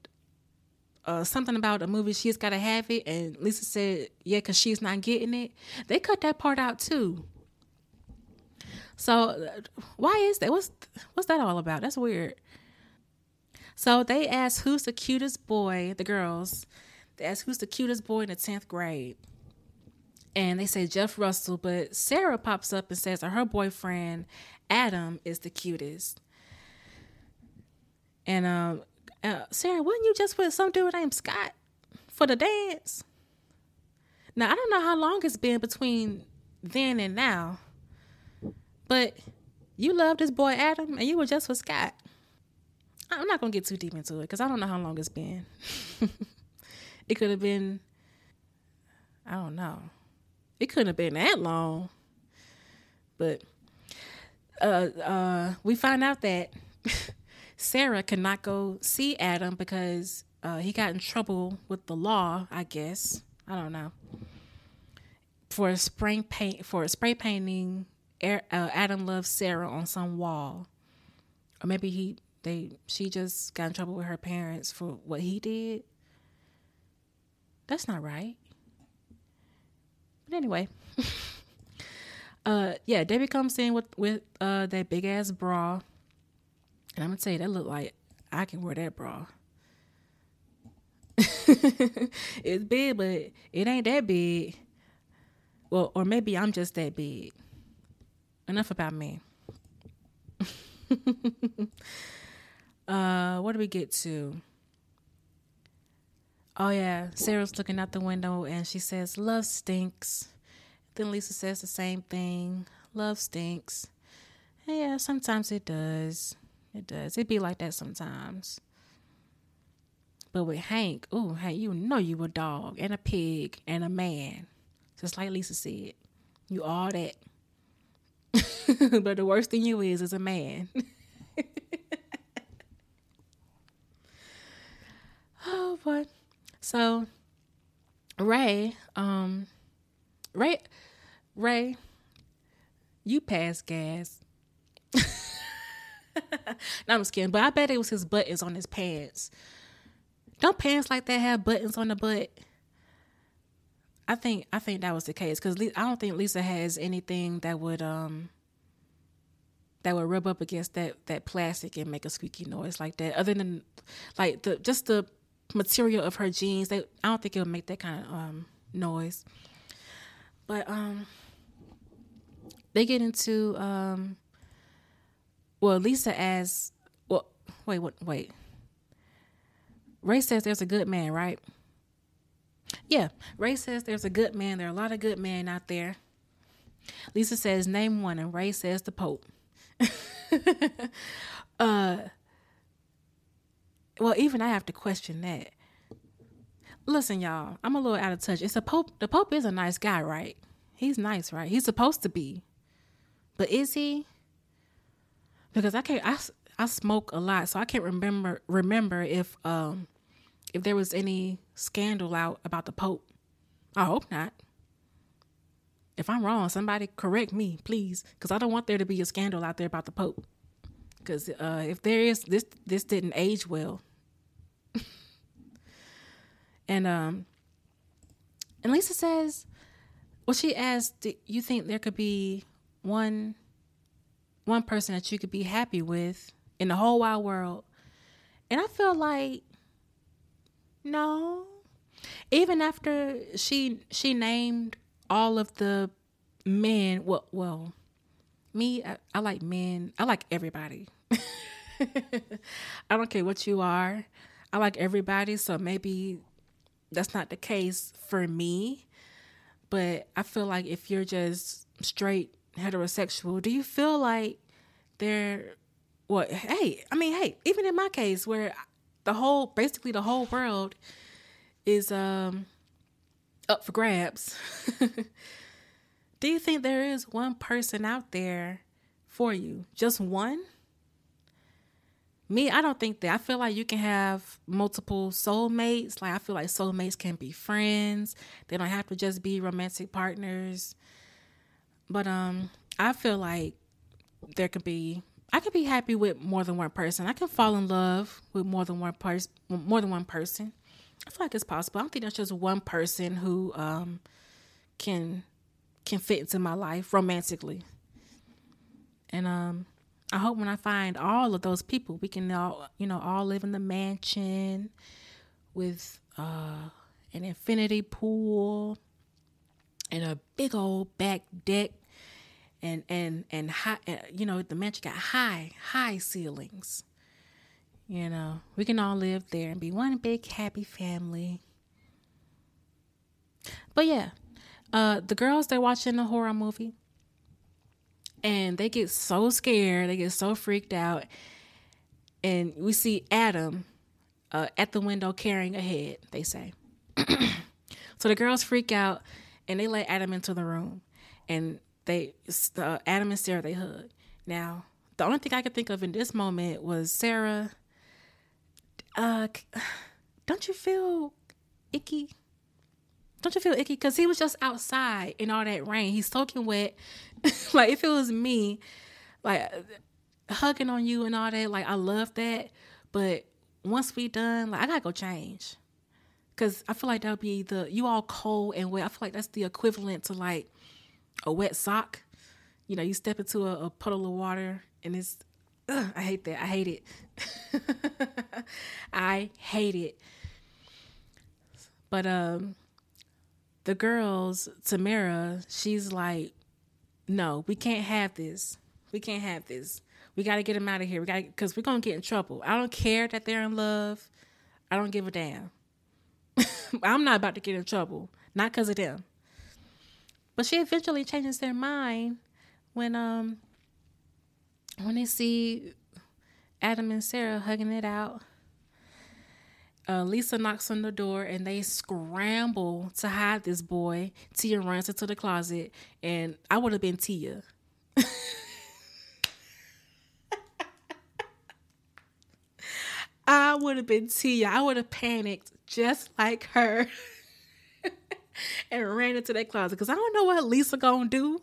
uh, 1.05 1.23
something 1.23 1.55
about 1.55 1.81
a 1.81 1.87
movie 1.87 2.13
she's 2.13 2.37
got 2.37 2.51
to 2.51 2.59
have 2.59 2.89
it 2.89 3.03
and 3.07 3.35
Lisa 3.37 3.65
said 3.65 4.09
yeah 4.23 4.39
cuz 4.39 4.57
she's 4.57 4.81
not 4.81 5.01
getting 5.01 5.33
it. 5.33 5.51
They 5.87 5.99
cut 5.99 6.21
that 6.21 6.37
part 6.37 6.59
out 6.59 6.79
too. 6.79 7.25
So 8.95 9.29
uh, 9.29 9.61
why 9.97 10.13
is 10.29 10.39
that? 10.39 10.49
What's 10.49 10.71
what's 11.13 11.27
that 11.27 11.39
all 11.39 11.57
about? 11.57 11.81
That's 11.81 11.97
weird. 11.97 12.35
So 13.75 14.03
they 14.03 14.27
asked 14.27 14.61
who's 14.61 14.83
the 14.83 14.93
cutest 14.93 15.47
boy, 15.47 15.95
the 15.97 16.03
girls. 16.03 16.67
They 17.17 17.25
asked 17.25 17.43
who's 17.43 17.57
the 17.57 17.67
cutest 17.67 18.05
boy 18.05 18.21
in 18.21 18.29
the 18.29 18.35
10th 18.35 18.67
grade 18.67 19.17
and 20.35 20.59
they 20.59 20.65
say 20.65 20.87
Jeff 20.87 21.19
Russell, 21.19 21.57
but 21.57 21.95
Sarah 21.95 22.37
pops 22.37 22.71
up 22.71 22.89
and 22.89 22.97
says 22.97 23.19
that 23.19 23.29
her 23.29 23.45
boyfriend 23.45 24.25
Adam 24.69 25.19
is 25.25 25.39
the 25.39 25.49
cutest. 25.49 26.21
And 28.25 28.45
um, 28.45 28.83
uh, 29.23 29.43
Sarah, 29.51 29.83
wouldn't 29.83 30.05
you 30.05 30.13
just 30.15 30.37
put 30.37 30.53
some 30.53 30.71
dude 30.71 30.93
named 30.93 31.13
Scott 31.13 31.53
for 32.07 32.25
the 32.25 32.35
dance? 32.35 33.03
Now 34.35 34.51
I 34.51 34.55
don't 34.55 34.71
know 34.71 34.81
how 34.81 34.95
long 34.95 35.19
it's 35.23 35.35
been 35.35 35.59
between 35.59 36.23
then 36.63 36.99
and 37.01 37.13
now, 37.13 37.59
but 38.87 39.17
you 39.75 39.93
loved 39.93 40.19
this 40.19 40.31
boy 40.31 40.53
Adam, 40.53 40.97
and 40.97 41.03
you 41.03 41.17
were 41.17 41.25
just 41.25 41.47
for 41.47 41.55
Scott. 41.55 41.93
I'm 43.09 43.27
not 43.27 43.41
gonna 43.41 43.51
get 43.51 43.65
too 43.65 43.75
deep 43.75 43.93
into 43.93 44.19
it 44.19 44.21
because 44.21 44.39
I 44.39 44.47
don't 44.47 44.61
know 44.61 44.67
how 44.67 44.79
long 44.79 44.97
it's 44.97 45.09
been. 45.09 45.45
it 47.09 47.15
could 47.15 47.31
have 47.31 47.41
been, 47.41 47.81
I 49.27 49.33
don't 49.33 49.55
know 49.55 49.81
it 50.61 50.69
couldn't 50.69 50.87
have 50.87 50.95
been 50.95 51.15
that 51.15 51.39
long. 51.39 51.89
But 53.17 53.43
uh, 54.61 54.89
uh, 55.03 55.53
we 55.63 55.75
find 55.75 56.03
out 56.03 56.21
that 56.21 56.53
Sarah 57.57 58.03
cannot 58.03 58.43
go 58.43 58.77
see 58.81 59.17
Adam 59.17 59.55
because 59.55 60.23
uh, 60.43 60.57
he 60.57 60.71
got 60.71 60.91
in 60.91 60.99
trouble 60.99 61.57
with 61.67 61.87
the 61.87 61.95
law. 61.95 62.47
I 62.51 62.63
guess 62.63 63.23
I 63.47 63.55
don't 63.55 63.71
know 63.71 63.91
for 65.49 65.69
a 65.69 65.77
spray 65.77 66.21
paint 66.21 66.65
for 66.65 66.83
a 66.83 66.89
spray 66.89 67.15
painting. 67.15 67.87
Uh, 68.23 68.39
Adam 68.51 69.07
loves 69.07 69.27
Sarah 69.27 69.67
on 69.67 69.87
some 69.87 70.19
wall, 70.19 70.67
or 71.63 71.67
maybe 71.67 71.89
he 71.89 72.17
they 72.43 72.77
she 72.85 73.09
just 73.09 73.55
got 73.55 73.65
in 73.65 73.73
trouble 73.73 73.95
with 73.95 74.05
her 74.05 74.17
parents 74.17 74.71
for 74.71 74.99
what 75.05 75.21
he 75.21 75.39
did. 75.39 75.83
That's 77.65 77.87
not 77.87 78.03
right. 78.03 78.35
But 80.31 80.37
anyway, 80.37 80.69
uh, 82.45 82.75
yeah, 82.85 83.03
Debbie 83.03 83.27
comes 83.27 83.59
in 83.59 83.73
with 83.73 83.83
with 83.97 84.21
uh 84.39 84.65
that 84.67 84.87
big 84.87 85.03
ass 85.03 85.29
bra, 85.29 85.81
and 86.95 87.03
I'm 87.03 87.07
gonna 87.09 87.17
tell 87.17 87.33
you 87.33 87.39
that 87.39 87.49
look 87.49 87.67
like 87.67 87.93
I 88.31 88.45
can 88.45 88.61
wear 88.61 88.73
that 88.75 88.95
bra. 88.95 89.25
it's 91.17 92.63
big, 92.63 92.95
but 92.95 93.31
it 93.51 93.67
ain't 93.67 93.83
that 93.83 94.07
big. 94.07 94.57
Well, 95.69 95.91
or 95.95 96.05
maybe 96.05 96.37
I'm 96.37 96.53
just 96.53 96.75
that 96.75 96.95
big. 96.95 97.33
Enough 98.47 98.71
about 98.71 98.93
me. 98.93 99.19
uh, 102.87 103.39
what 103.39 103.51
do 103.51 103.59
we 103.59 103.67
get 103.67 103.91
to? 103.91 104.41
Oh 106.63 106.69
yeah, 106.69 107.07
Sarah's 107.15 107.57
looking 107.57 107.79
out 107.79 107.91
the 107.91 107.99
window 107.99 108.45
and 108.45 108.67
she 108.67 108.77
says, 108.77 109.17
"Love 109.17 109.47
stinks." 109.47 110.27
Then 110.93 111.09
Lisa 111.09 111.33
says 111.33 111.59
the 111.61 111.65
same 111.65 112.03
thing. 112.03 112.67
Love 112.93 113.17
stinks. 113.17 113.87
And 114.67 114.77
yeah, 114.77 114.97
sometimes 114.97 115.51
it 115.51 115.65
does. 115.65 116.35
It 116.75 116.85
does. 116.85 117.17
It 117.17 117.27
be 117.27 117.39
like 117.39 117.57
that 117.57 117.73
sometimes. 117.73 118.61
But 120.31 120.43
with 120.43 120.59
Hank, 120.59 121.07
oh, 121.11 121.33
hey, 121.33 121.53
you 121.53 121.73
know 121.73 121.97
you 121.97 122.23
a 122.23 122.27
dog 122.27 122.75
and 122.77 122.93
a 122.93 122.97
pig 122.99 123.57
and 123.65 123.83
a 123.83 123.89
man. 123.89 124.45
Just 124.99 125.17
like 125.17 125.31
Lisa 125.31 125.55
said. 125.55 125.93
You 126.47 126.63
all 126.63 126.91
that. 126.91 127.15
but 129.03 129.17
the 129.17 129.25
worst 129.25 129.49
thing 129.49 129.65
you 129.65 129.81
is 129.81 130.03
is 130.03 130.13
a 130.13 130.19
man. 130.19 130.69
oh 135.47 135.79
boy. 135.83 136.05
So 136.61 137.07
Ray, 138.19 138.75
um, 138.95 139.47
Ray, 140.33 140.59
Ray, 141.35 141.75
you 143.03 143.19
passed 143.19 143.65
gas. 143.65 144.19
no, 144.95 146.21
I'm 146.87 147.01
just 147.01 147.13
kidding. 147.13 147.31
But 147.31 147.43
I 147.43 147.49
bet 147.49 147.71
it 147.71 147.77
was 147.77 147.89
his 147.89 148.05
buttons 148.05 148.43
on 148.43 148.55
his 148.55 148.65
pants. 148.65 149.31
Don't 150.39 150.57
pants 150.57 150.89
like 150.89 151.05
that 151.05 151.19
have 151.19 151.43
buttons 151.43 151.77
on 151.77 151.87
the 151.89 151.95
butt? 151.95 152.29
I 154.07 154.15
think 154.15 154.45
I 154.51 154.59
think 154.59 154.81
that 154.81 154.93
was 154.93 155.05
the 155.05 155.13
case 155.13 155.39
because 155.39 155.55
I 155.75 155.81
don't 155.81 155.99
think 155.99 156.15
Lisa 156.15 156.41
has 156.41 156.77
anything 156.77 157.39
that 157.39 157.59
would 157.59 157.81
um 157.81 158.29
that 159.83 159.95
would 159.95 160.09
rub 160.09 160.27
up 160.27 160.41
against 160.41 160.73
that 160.73 161.05
that 161.05 161.25
plastic 161.25 161.77
and 161.77 161.89
make 161.89 162.05
a 162.05 162.09
squeaky 162.09 162.45
noise 162.45 162.79
like 162.79 162.97
that. 162.97 163.15
Other 163.15 163.33
than 163.33 163.61
like 164.17 164.41
the 164.41 164.57
just 164.57 164.87
the 164.87 165.05
material 165.53 166.03
of 166.03 166.15
her 166.15 166.29
jeans. 166.29 166.67
They 166.69 166.79
I 167.03 167.09
don't 167.09 167.21
think 167.21 167.35
it'll 167.35 167.47
make 167.47 167.67
that 167.67 167.79
kind 167.79 168.05
of 168.05 168.11
um, 168.11 168.45
noise. 168.73 169.25
But 170.47 170.69
um, 170.69 171.05
they 172.73 172.85
get 172.85 173.01
into 173.01 173.55
um, 173.57 174.17
well, 175.61 175.77
Lisa 175.77 176.19
asks, 176.19 176.71
well, 177.07 177.27
wait, 177.67 177.79
what, 177.79 177.93
wait. 178.03 178.31
Ray 180.01 180.19
says 180.21 180.43
there's 180.43 180.61
a 180.61 180.65
good 180.65 180.87
man, 180.87 181.11
right? 181.11 181.39
Yeah, 182.87 183.09
Ray 183.37 183.55
says 183.55 183.83
there's 183.83 184.03
a 184.03 184.09
good 184.09 184.33
man. 184.33 184.57
There 184.57 184.65
are 184.67 184.71
a 184.71 184.73
lot 184.73 184.91
of 184.91 184.99
good 184.99 185.19
men 185.19 185.47
out 185.47 185.67
there. 185.67 185.97
Lisa 187.13 187.37
says 187.37 187.67
name 187.67 188.01
one, 188.01 188.17
and 188.17 188.33
Ray 188.33 188.51
says 188.51 188.81
the 188.81 188.91
Pope. 188.91 189.25
uh, 191.59 191.97
well, 193.99 194.13
even 194.17 194.41
I 194.41 194.49
have 194.49 194.65
to 194.67 194.73
question 194.73 195.21
that. 195.21 195.49
Listen, 196.85 197.21
y'all, 197.21 197.57
I'm 197.63 197.75
a 197.75 197.79
little 197.79 197.97
out 197.97 198.11
of 198.11 198.19
touch. 198.19 198.41
It's 198.41 198.55
a 198.55 198.61
pope. 198.61 198.99
The 198.99 199.07
pope 199.07 199.33
is 199.33 199.45
a 199.45 199.51
nice 199.51 199.77
guy, 199.77 200.01
right? 200.01 200.37
He's 200.75 200.97
nice, 200.97 201.31
right? 201.31 201.47
He's 201.47 201.65
supposed 201.65 202.01
to 202.01 202.09
be, 202.09 202.43
but 203.37 203.49
is 203.49 203.73
he? 203.73 204.07
Because 205.53 205.75
I 205.75 205.81
can't. 205.81 206.05
I, 206.05 206.17
I 206.57 206.65
smoke 206.65 207.11
a 207.11 207.19
lot, 207.19 207.49
so 207.49 207.59
I 207.59 207.65
can't 207.65 207.83
remember 207.83 208.41
remember 208.47 209.03
if 209.03 209.37
um 209.45 209.87
if 210.53 210.63
there 210.63 210.75
was 210.75 210.93
any 210.93 211.39
scandal 211.55 212.15
out 212.15 212.39
about 212.43 212.65
the 212.65 212.71
pope. 212.71 213.07
I 213.75 213.85
hope 213.85 214.05
not. 214.11 214.33
If 215.97 216.09
I'm 216.09 216.25
wrong, 216.25 216.49
somebody 216.49 216.89
correct 216.95 217.31
me, 217.31 217.59
please, 217.63 218.03
because 218.13 218.31
I 218.31 218.37
don't 218.37 218.51
want 218.51 218.67
there 218.67 218.77
to 218.77 218.85
be 218.85 219.01
a 219.01 219.05
scandal 219.05 219.43
out 219.43 219.57
there 219.57 219.67
about 219.67 219.85
the 219.85 219.91
pope. 219.91 220.25
Because 221.03 221.29
uh, 221.29 221.65
if 221.67 221.81
there 221.81 222.01
is, 222.01 222.23
this 222.23 222.45
this 222.65 222.83
didn't 222.83 223.13
age 223.15 223.47
well. 223.47 223.81
And 226.67 226.87
um 226.87 227.25
and 228.63 228.71
Lisa 228.71 228.93
says, 228.93 229.45
well, 230.25 230.33
she 230.33 230.55
asked, 230.55 231.01
do 231.01 231.13
you 231.25 231.41
think 231.41 231.67
there 231.67 231.79
could 231.79 231.95
be 231.95 232.45
one 232.81 233.35
one 234.45 234.63
person 234.63 234.95
that 234.95 235.11
you 235.11 235.19
could 235.19 235.31
be 235.31 235.43
happy 235.43 235.81
with 235.81 236.31
in 236.59 236.69
the 236.69 236.77
whole 236.77 236.99
wide 236.99 237.17
world? 237.17 237.65
And 238.49 238.61
I 238.61 238.67
feel 238.67 238.95
like 238.95 239.43
no. 240.83 241.45
Even 242.31 242.61
after 242.61 243.17
she 243.35 243.81
she 243.91 244.13
named 244.13 244.77
all 245.09 245.37
of 245.37 245.53
the 245.55 245.89
men, 246.45 247.03
well, 247.03 247.27
well, 247.31 247.73
me, 248.53 248.83
I, 248.83 248.97
I 249.13 249.19
like 249.19 249.41
men. 249.41 249.93
I 249.97 250.03
like 250.03 250.25
everybody. 250.31 250.87
I 251.79 252.97
don't 252.97 253.09
care 253.09 253.25
what 253.25 253.45
you 253.47 253.61
are. 253.61 254.05
I 254.53 254.57
like 254.57 254.77
everybody. 254.77 255.37
So 255.37 255.57
maybe 255.57 256.19
that's 256.91 257.13
not 257.13 257.29
the 257.29 257.35
case 257.35 257.93
for 258.07 258.27
me. 258.27 258.87
But 259.69 260.07
I 260.15 260.23
feel 260.23 260.45
like 260.45 260.65
if 260.65 260.91
you're 260.91 261.05
just 261.05 261.67
straight 261.81 262.33
heterosexual, 262.57 263.41
do 263.41 263.49
you 263.49 263.63
feel 263.63 263.97
like 263.97 264.39
they're 264.97 265.55
what? 266.07 266.29
Hey, 266.31 266.83
I 266.91 266.95
mean, 266.95 267.13
hey, 267.13 267.37
even 267.45 267.65
in 267.65 267.75
my 267.75 267.87
case, 267.89 268.27
where 268.27 268.53
the 269.05 269.13
whole, 269.13 269.47
basically 269.47 269.91
the 269.93 270.01
whole 270.01 270.25
world 270.25 270.75
is 271.65 271.91
um 271.91 272.45
up 273.47 273.65
for 273.65 273.71
grabs. 273.71 274.37
do 276.21 276.27
you 276.27 276.39
think 276.39 276.61
there 276.61 276.83
is 276.83 277.09
one 277.09 277.33
person 277.33 277.83
out 277.83 278.11
there 278.11 278.61
for 279.07 279.33
you? 279.33 279.65
Just 279.75 279.99
one? 279.99 280.39
Me, 282.29 282.49
I 282.49 282.61
don't 282.61 282.79
think 282.79 283.01
that. 283.01 283.13
I 283.13 283.17
feel 283.17 283.39
like 283.39 283.55
you 283.55 283.65
can 283.65 283.79
have 283.79 284.39
multiple 284.47 285.09
soulmates. 285.09 285.99
Like 285.99 286.13
I 286.13 286.19
feel 286.19 286.35
like 286.35 286.47
soulmates 286.47 286.97
can 286.97 287.15
be 287.15 287.31
friends. 287.31 288.15
They 288.47 288.55
don't 288.55 288.67
have 288.67 288.87
to 288.87 288.95
just 288.95 289.21
be 289.21 289.41
romantic 289.41 289.91
partners. 289.91 290.75
But 291.89 292.07
um 292.07 292.51
I 292.79 292.93
feel 292.93 293.17
like 293.17 293.55
there 294.35 294.47
could 294.47 294.63
be 294.63 295.01
I 295.33 295.39
could 295.39 295.53
be 295.53 295.63
happy 295.63 295.95
with 295.95 296.21
more 296.21 296.43
than 296.43 296.55
one 296.55 296.69
person. 296.69 297.07
I 297.07 297.13
can 297.13 297.27
fall 297.27 297.55
in 297.55 297.67
love 297.67 298.21
with 298.31 298.45
more 298.45 298.63
than 298.63 298.79
one 298.79 298.93
person 298.93 299.31
more 299.49 299.81
than 299.81 299.89
one 299.89 300.05
person. 300.05 300.53
I 301.05 301.09
feel 301.09 301.25
like 301.25 301.33
it's 301.33 301.43
possible. 301.43 301.79
I 301.79 301.81
don't 301.81 301.91
think 301.91 302.03
there's 302.03 302.13
just 302.13 302.31
one 302.31 302.61
person 302.61 303.15
who 303.15 303.51
um 303.55 304.01
can 304.77 305.23
can 305.85 305.99
fit 305.99 306.19
into 306.19 306.39
my 306.39 306.53
life 306.53 306.93
romantically. 306.93 307.61
And 309.09 309.27
um 309.27 309.65
I 310.13 310.17
hope 310.17 310.37
when 310.37 310.49
I 310.49 310.57
find 310.57 310.97
all 310.97 311.33
of 311.33 311.41
those 311.41 311.61
people, 311.61 311.97
we 312.01 312.09
can 312.09 312.29
all, 312.31 312.67
you 312.77 312.85
know, 312.85 312.99
all 312.99 313.25
live 313.25 313.45
in 313.45 313.53
the 313.53 313.59
mansion 313.59 314.69
with 315.53 315.99
uh, 316.17 316.69
an 317.13 317.23
infinity 317.23 317.81
pool 317.81 318.77
and 319.89 320.03
a 320.03 320.19
big 320.35 320.53
old 320.53 320.97
back 320.97 321.21
deck 321.45 321.71
and 322.61 322.83
and 322.89 323.23
and 323.31 323.49
high, 323.49 323.77
uh, 323.87 323.97
you 324.13 324.25
know, 324.25 324.41
the 324.41 324.55
mansion 324.55 324.81
got 324.83 324.95
high 324.95 325.51
high 325.71 325.97
ceilings. 325.97 326.83
You 327.87 328.09
know, 328.09 328.41
we 328.55 328.65
can 328.65 328.79
all 328.79 328.95
live 328.95 329.29
there 329.31 329.51
and 329.51 329.59
be 329.59 329.71
one 329.71 329.97
big 329.97 330.25
happy 330.25 330.63
family. 330.63 331.41
But 333.73 333.85
yeah, 333.85 334.09
uh, 334.73 335.01
the 335.05 335.15
girls 335.15 335.47
they're 335.47 335.61
watching 335.61 335.95
the 335.95 336.05
horror 336.05 336.33
movie 336.33 336.73
and 338.23 338.57
they 338.57 338.69
get 338.69 338.89
so 338.89 339.29
scared, 339.29 339.89
they 339.89 339.97
get 339.97 340.11
so 340.11 340.35
freaked 340.35 340.73
out, 340.73 341.03
and 342.23 342.53
we 342.55 342.73
see 342.73 343.03
Adam 343.09 343.65
uh, 344.31 344.47
at 344.57 344.71
the 344.71 344.81
window 344.81 345.11
carrying 345.11 345.55
a 345.55 345.61
head. 345.61 345.97
They 346.11 346.23
say, 346.23 346.53
so 347.97 348.07
the 348.07 348.15
girls 348.15 348.43
freak 348.43 348.71
out 348.71 349.01
and 349.47 349.59
they 349.59 349.67
let 349.67 349.89
Adam 349.89 350.13
into 350.13 350.33
the 350.33 350.45
room, 350.45 350.81
and 351.27 351.59
they 351.85 352.13
uh, 352.57 352.77
Adam 352.85 353.09
and 353.09 353.19
Sarah 353.19 353.41
they 353.41 353.53
hug. 353.53 353.89
Now 354.27 354.65
the 354.97 355.05
only 355.05 355.17
thing 355.17 355.33
I 355.33 355.41
could 355.41 355.55
think 355.55 355.69
of 355.69 355.83
in 355.83 355.91
this 355.91 356.13
moment 356.13 356.61
was 356.61 356.91
Sarah. 356.91 357.51
Uh, 358.95 359.27
don't 360.27 360.47
you 360.47 360.53
feel 360.53 361.13
icky? 361.73 362.11
Don't 363.21 363.35
you 363.35 363.41
feel 363.41 363.53
icky? 363.53 363.73
Because 363.73 363.95
he 363.95 364.07
was 364.07 364.17
just 364.17 364.35
outside 364.41 365.15
in 365.19 365.29
all 365.29 365.45
that 365.45 365.67
rain. 365.67 365.91
He's 365.91 366.07
soaking 366.07 366.45
wet. 366.45 366.75
like 367.53 367.69
if 367.69 367.83
it 367.83 367.89
was 367.89 368.11
me, 368.11 368.59
like 369.23 369.51
hugging 370.29 370.69
on 370.69 370.85
you 370.85 371.05
and 371.05 371.15
all 371.15 371.29
that, 371.29 371.51
like 371.51 371.67
I 371.67 371.75
love 371.75 372.13
that. 372.15 372.49
But 372.91 373.25
once 373.63 373.95
we 373.95 374.07
done, 374.07 374.51
like 374.51 374.61
I 374.61 374.67
gotta 374.67 374.81
go 374.81 374.91
change. 374.91 375.55
Cause 376.35 376.63
I 376.67 376.73
feel 376.73 376.87
like 376.87 377.01
that'll 377.01 377.17
be 377.17 377.43
the 377.43 377.67
you 377.69 377.85
all 377.85 378.01
cold 378.01 378.55
and 378.55 378.71
wet. 378.71 378.85
I 378.85 378.87
feel 378.87 378.97
like 379.01 379.13
that's 379.13 379.27
the 379.27 379.43
equivalent 379.43 380.05
to 380.05 380.13
like 380.13 380.51
a 381.25 381.31
wet 381.31 381.55
sock. 381.55 382.01
You 382.65 382.75
know, 382.75 382.83
you 382.83 382.95
step 382.95 383.19
into 383.19 383.45
a, 383.45 383.65
a 383.65 383.69
puddle 383.69 384.05
of 384.05 384.11
water 384.13 384.63
and 384.83 384.95
it's 384.95 385.19
ugh, 385.69 385.91
I 385.95 386.01
hate 386.01 386.23
that. 386.23 386.41
I 386.41 386.47
hate 386.47 386.67
it. 386.67 386.83
I 388.93 389.29
hate 389.37 389.75
it. 389.75 389.99
But 391.91 392.07
um 392.07 392.55
the 393.63 393.75
girls, 393.75 394.49
Tamera, 394.63 395.45
she's 395.49 395.91
like, 395.91 396.33
no, 397.07 397.43
we 397.47 397.55
can't 397.55 397.83
have 397.83 398.15
this. 398.15 398.57
We 398.91 398.99
can't 398.99 399.21
have 399.21 399.45
this. 399.45 399.81
We 400.15 400.23
got 400.23 400.37
to 400.37 400.43
get 400.43 400.53
them 400.53 400.67
out 400.67 400.81
of 400.81 400.87
here. 400.87 401.01
We 401.01 401.07
got 401.07 401.23
because 401.23 401.55
we're 401.55 401.63
gonna 401.63 401.79
get 401.79 401.95
in 401.95 402.01
trouble. 402.01 402.41
I 402.45 402.57
don't 402.57 402.71
care 402.71 403.07
that 403.07 403.25
they're 403.25 403.43
in 403.43 403.55
love. 403.55 404.07
I 404.69 404.75
don't 404.75 404.91
give 404.91 405.07
a 405.07 405.11
damn. 405.11 405.51
I'm 406.83 407.03
not 407.03 407.17
about 407.17 407.35
to 407.35 407.41
get 407.41 407.55
in 407.55 407.63
trouble, 407.63 408.09
not 408.35 408.51
because 408.51 408.69
of 408.69 408.75
them. 408.75 409.03
But 410.35 410.45
she 410.45 410.57
eventually 410.57 411.05
changes 411.05 411.39
their 411.39 411.53
mind 411.53 412.17
when 412.73 412.95
um 412.95 413.37
when 414.81 414.95
they 414.95 415.05
see 415.05 415.73
Adam 416.61 416.91
and 416.91 417.03
Sarah 417.03 417.39
hugging 417.39 417.71
it 417.71 417.85
out 417.85 418.21
uh, 419.87 420.03
Lisa 420.03 420.37
knocks 420.37 420.69
on 420.69 420.81
the 420.81 420.91
door 420.91 421.23
and 421.23 421.45
they 421.45 421.61
scramble 421.61 422.91
to 422.97 423.09
hide 423.09 423.43
this 423.43 423.61
boy. 423.61 424.11
Tia 424.35 424.59
runs 424.59 424.89
into 424.89 425.07
the 425.07 425.15
closet, 425.15 425.71
and 426.03 426.35
I 426.49 426.57
would 426.57 426.71
have 426.71 426.81
been 426.81 426.97
Tia. 426.97 427.43
I 433.27 433.55
would 433.55 433.77
have 433.77 433.85
been 433.85 434.07
Tia. 434.07 434.49
I 434.49 434.61
would 434.61 434.77
have 434.77 434.89
panicked 434.89 435.51
just 435.65 436.09
like 436.17 436.45
her 436.53 436.87
and 438.71 438.95
ran 438.95 439.15
into 439.15 439.33
that 439.33 439.49
closet 439.49 439.75
because 439.75 439.89
I 439.89 439.95
don't 439.95 440.13
know 440.13 440.23
what 440.25 440.43
Lisa 440.43 440.77
gonna 440.77 441.09
do. 441.09 441.41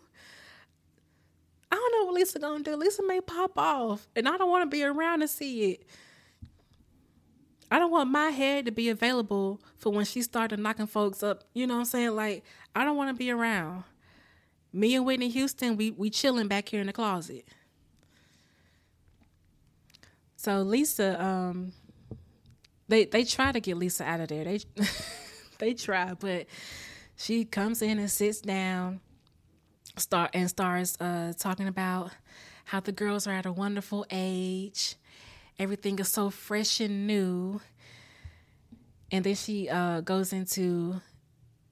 I 1.71 1.77
don't 1.77 1.93
know 1.93 2.07
what 2.07 2.15
Lisa 2.15 2.39
gonna 2.39 2.65
do. 2.65 2.77
Lisa 2.77 3.03
may 3.07 3.21
pop 3.21 3.59
off, 3.59 4.07
and 4.15 4.29
I 4.29 4.37
don't 4.37 4.51
want 4.51 4.71
to 4.71 4.77
be 4.77 4.85
around 4.85 5.21
to 5.21 5.29
see 5.29 5.73
it. 5.73 5.87
I 7.71 7.79
don't 7.79 7.91
want 7.91 8.11
my 8.11 8.31
head 8.31 8.65
to 8.67 8.73
be 8.73 8.89
available 8.89 9.61
for 9.77 9.93
when 9.93 10.05
she 10.05 10.23
started 10.23 10.59
knocking 10.59 10.87
folks 10.87 11.23
up. 11.23 11.45
You 11.53 11.67
know 11.67 11.75
what 11.75 11.81
I'm 11.81 11.87
saying? 11.87 12.17
Like, 12.17 12.45
I 12.75 12.85
don't 12.85 12.97
want 12.97 13.11
to 13.11 13.15
be 13.15 13.31
around. 13.31 13.85
Me 14.73 14.95
and 14.95 15.05
Whitney 15.05 15.29
Houston, 15.31 15.77
we 15.77 15.91
we 15.91 16.11
chilling 16.11 16.49
back 16.49 16.69
here 16.69 16.81
in 16.81 16.87
the 16.87 16.93
closet. 16.93 17.45
So 20.37 20.63
Lisa, 20.63 21.23
um, 21.23 21.73
they 22.87 23.05
they 23.05 23.25
try 23.25 23.53
to 23.53 23.61
get 23.61 23.77
Lisa 23.77 24.05
out 24.05 24.21
of 24.21 24.29
there. 24.29 24.45
They 24.45 24.61
they 25.59 25.75
try, 25.75 26.15
but 26.15 26.47
she 27.17 27.45
comes 27.45 27.83
in 27.83 27.99
and 27.99 28.11
sits 28.11 28.41
down, 28.41 29.01
start 29.97 30.31
and 30.35 30.49
starts 30.49 30.97
uh, 31.01 31.33
talking 31.39 31.67
about 31.67 32.13
how 32.67 32.81
the 32.81 32.93
girls 32.93 33.27
are 33.27 33.33
at 33.33 33.47
a 33.47 33.53
wonderful 33.53 34.07
age 34.11 34.97
everything 35.59 35.99
is 35.99 36.09
so 36.09 36.31
fresh 36.31 36.81
and 36.81 37.07
new. 37.07 37.61
And 39.11 39.25
then 39.25 39.35
she 39.35 39.69
uh, 39.69 40.01
goes 40.03 40.33
into 40.33 41.01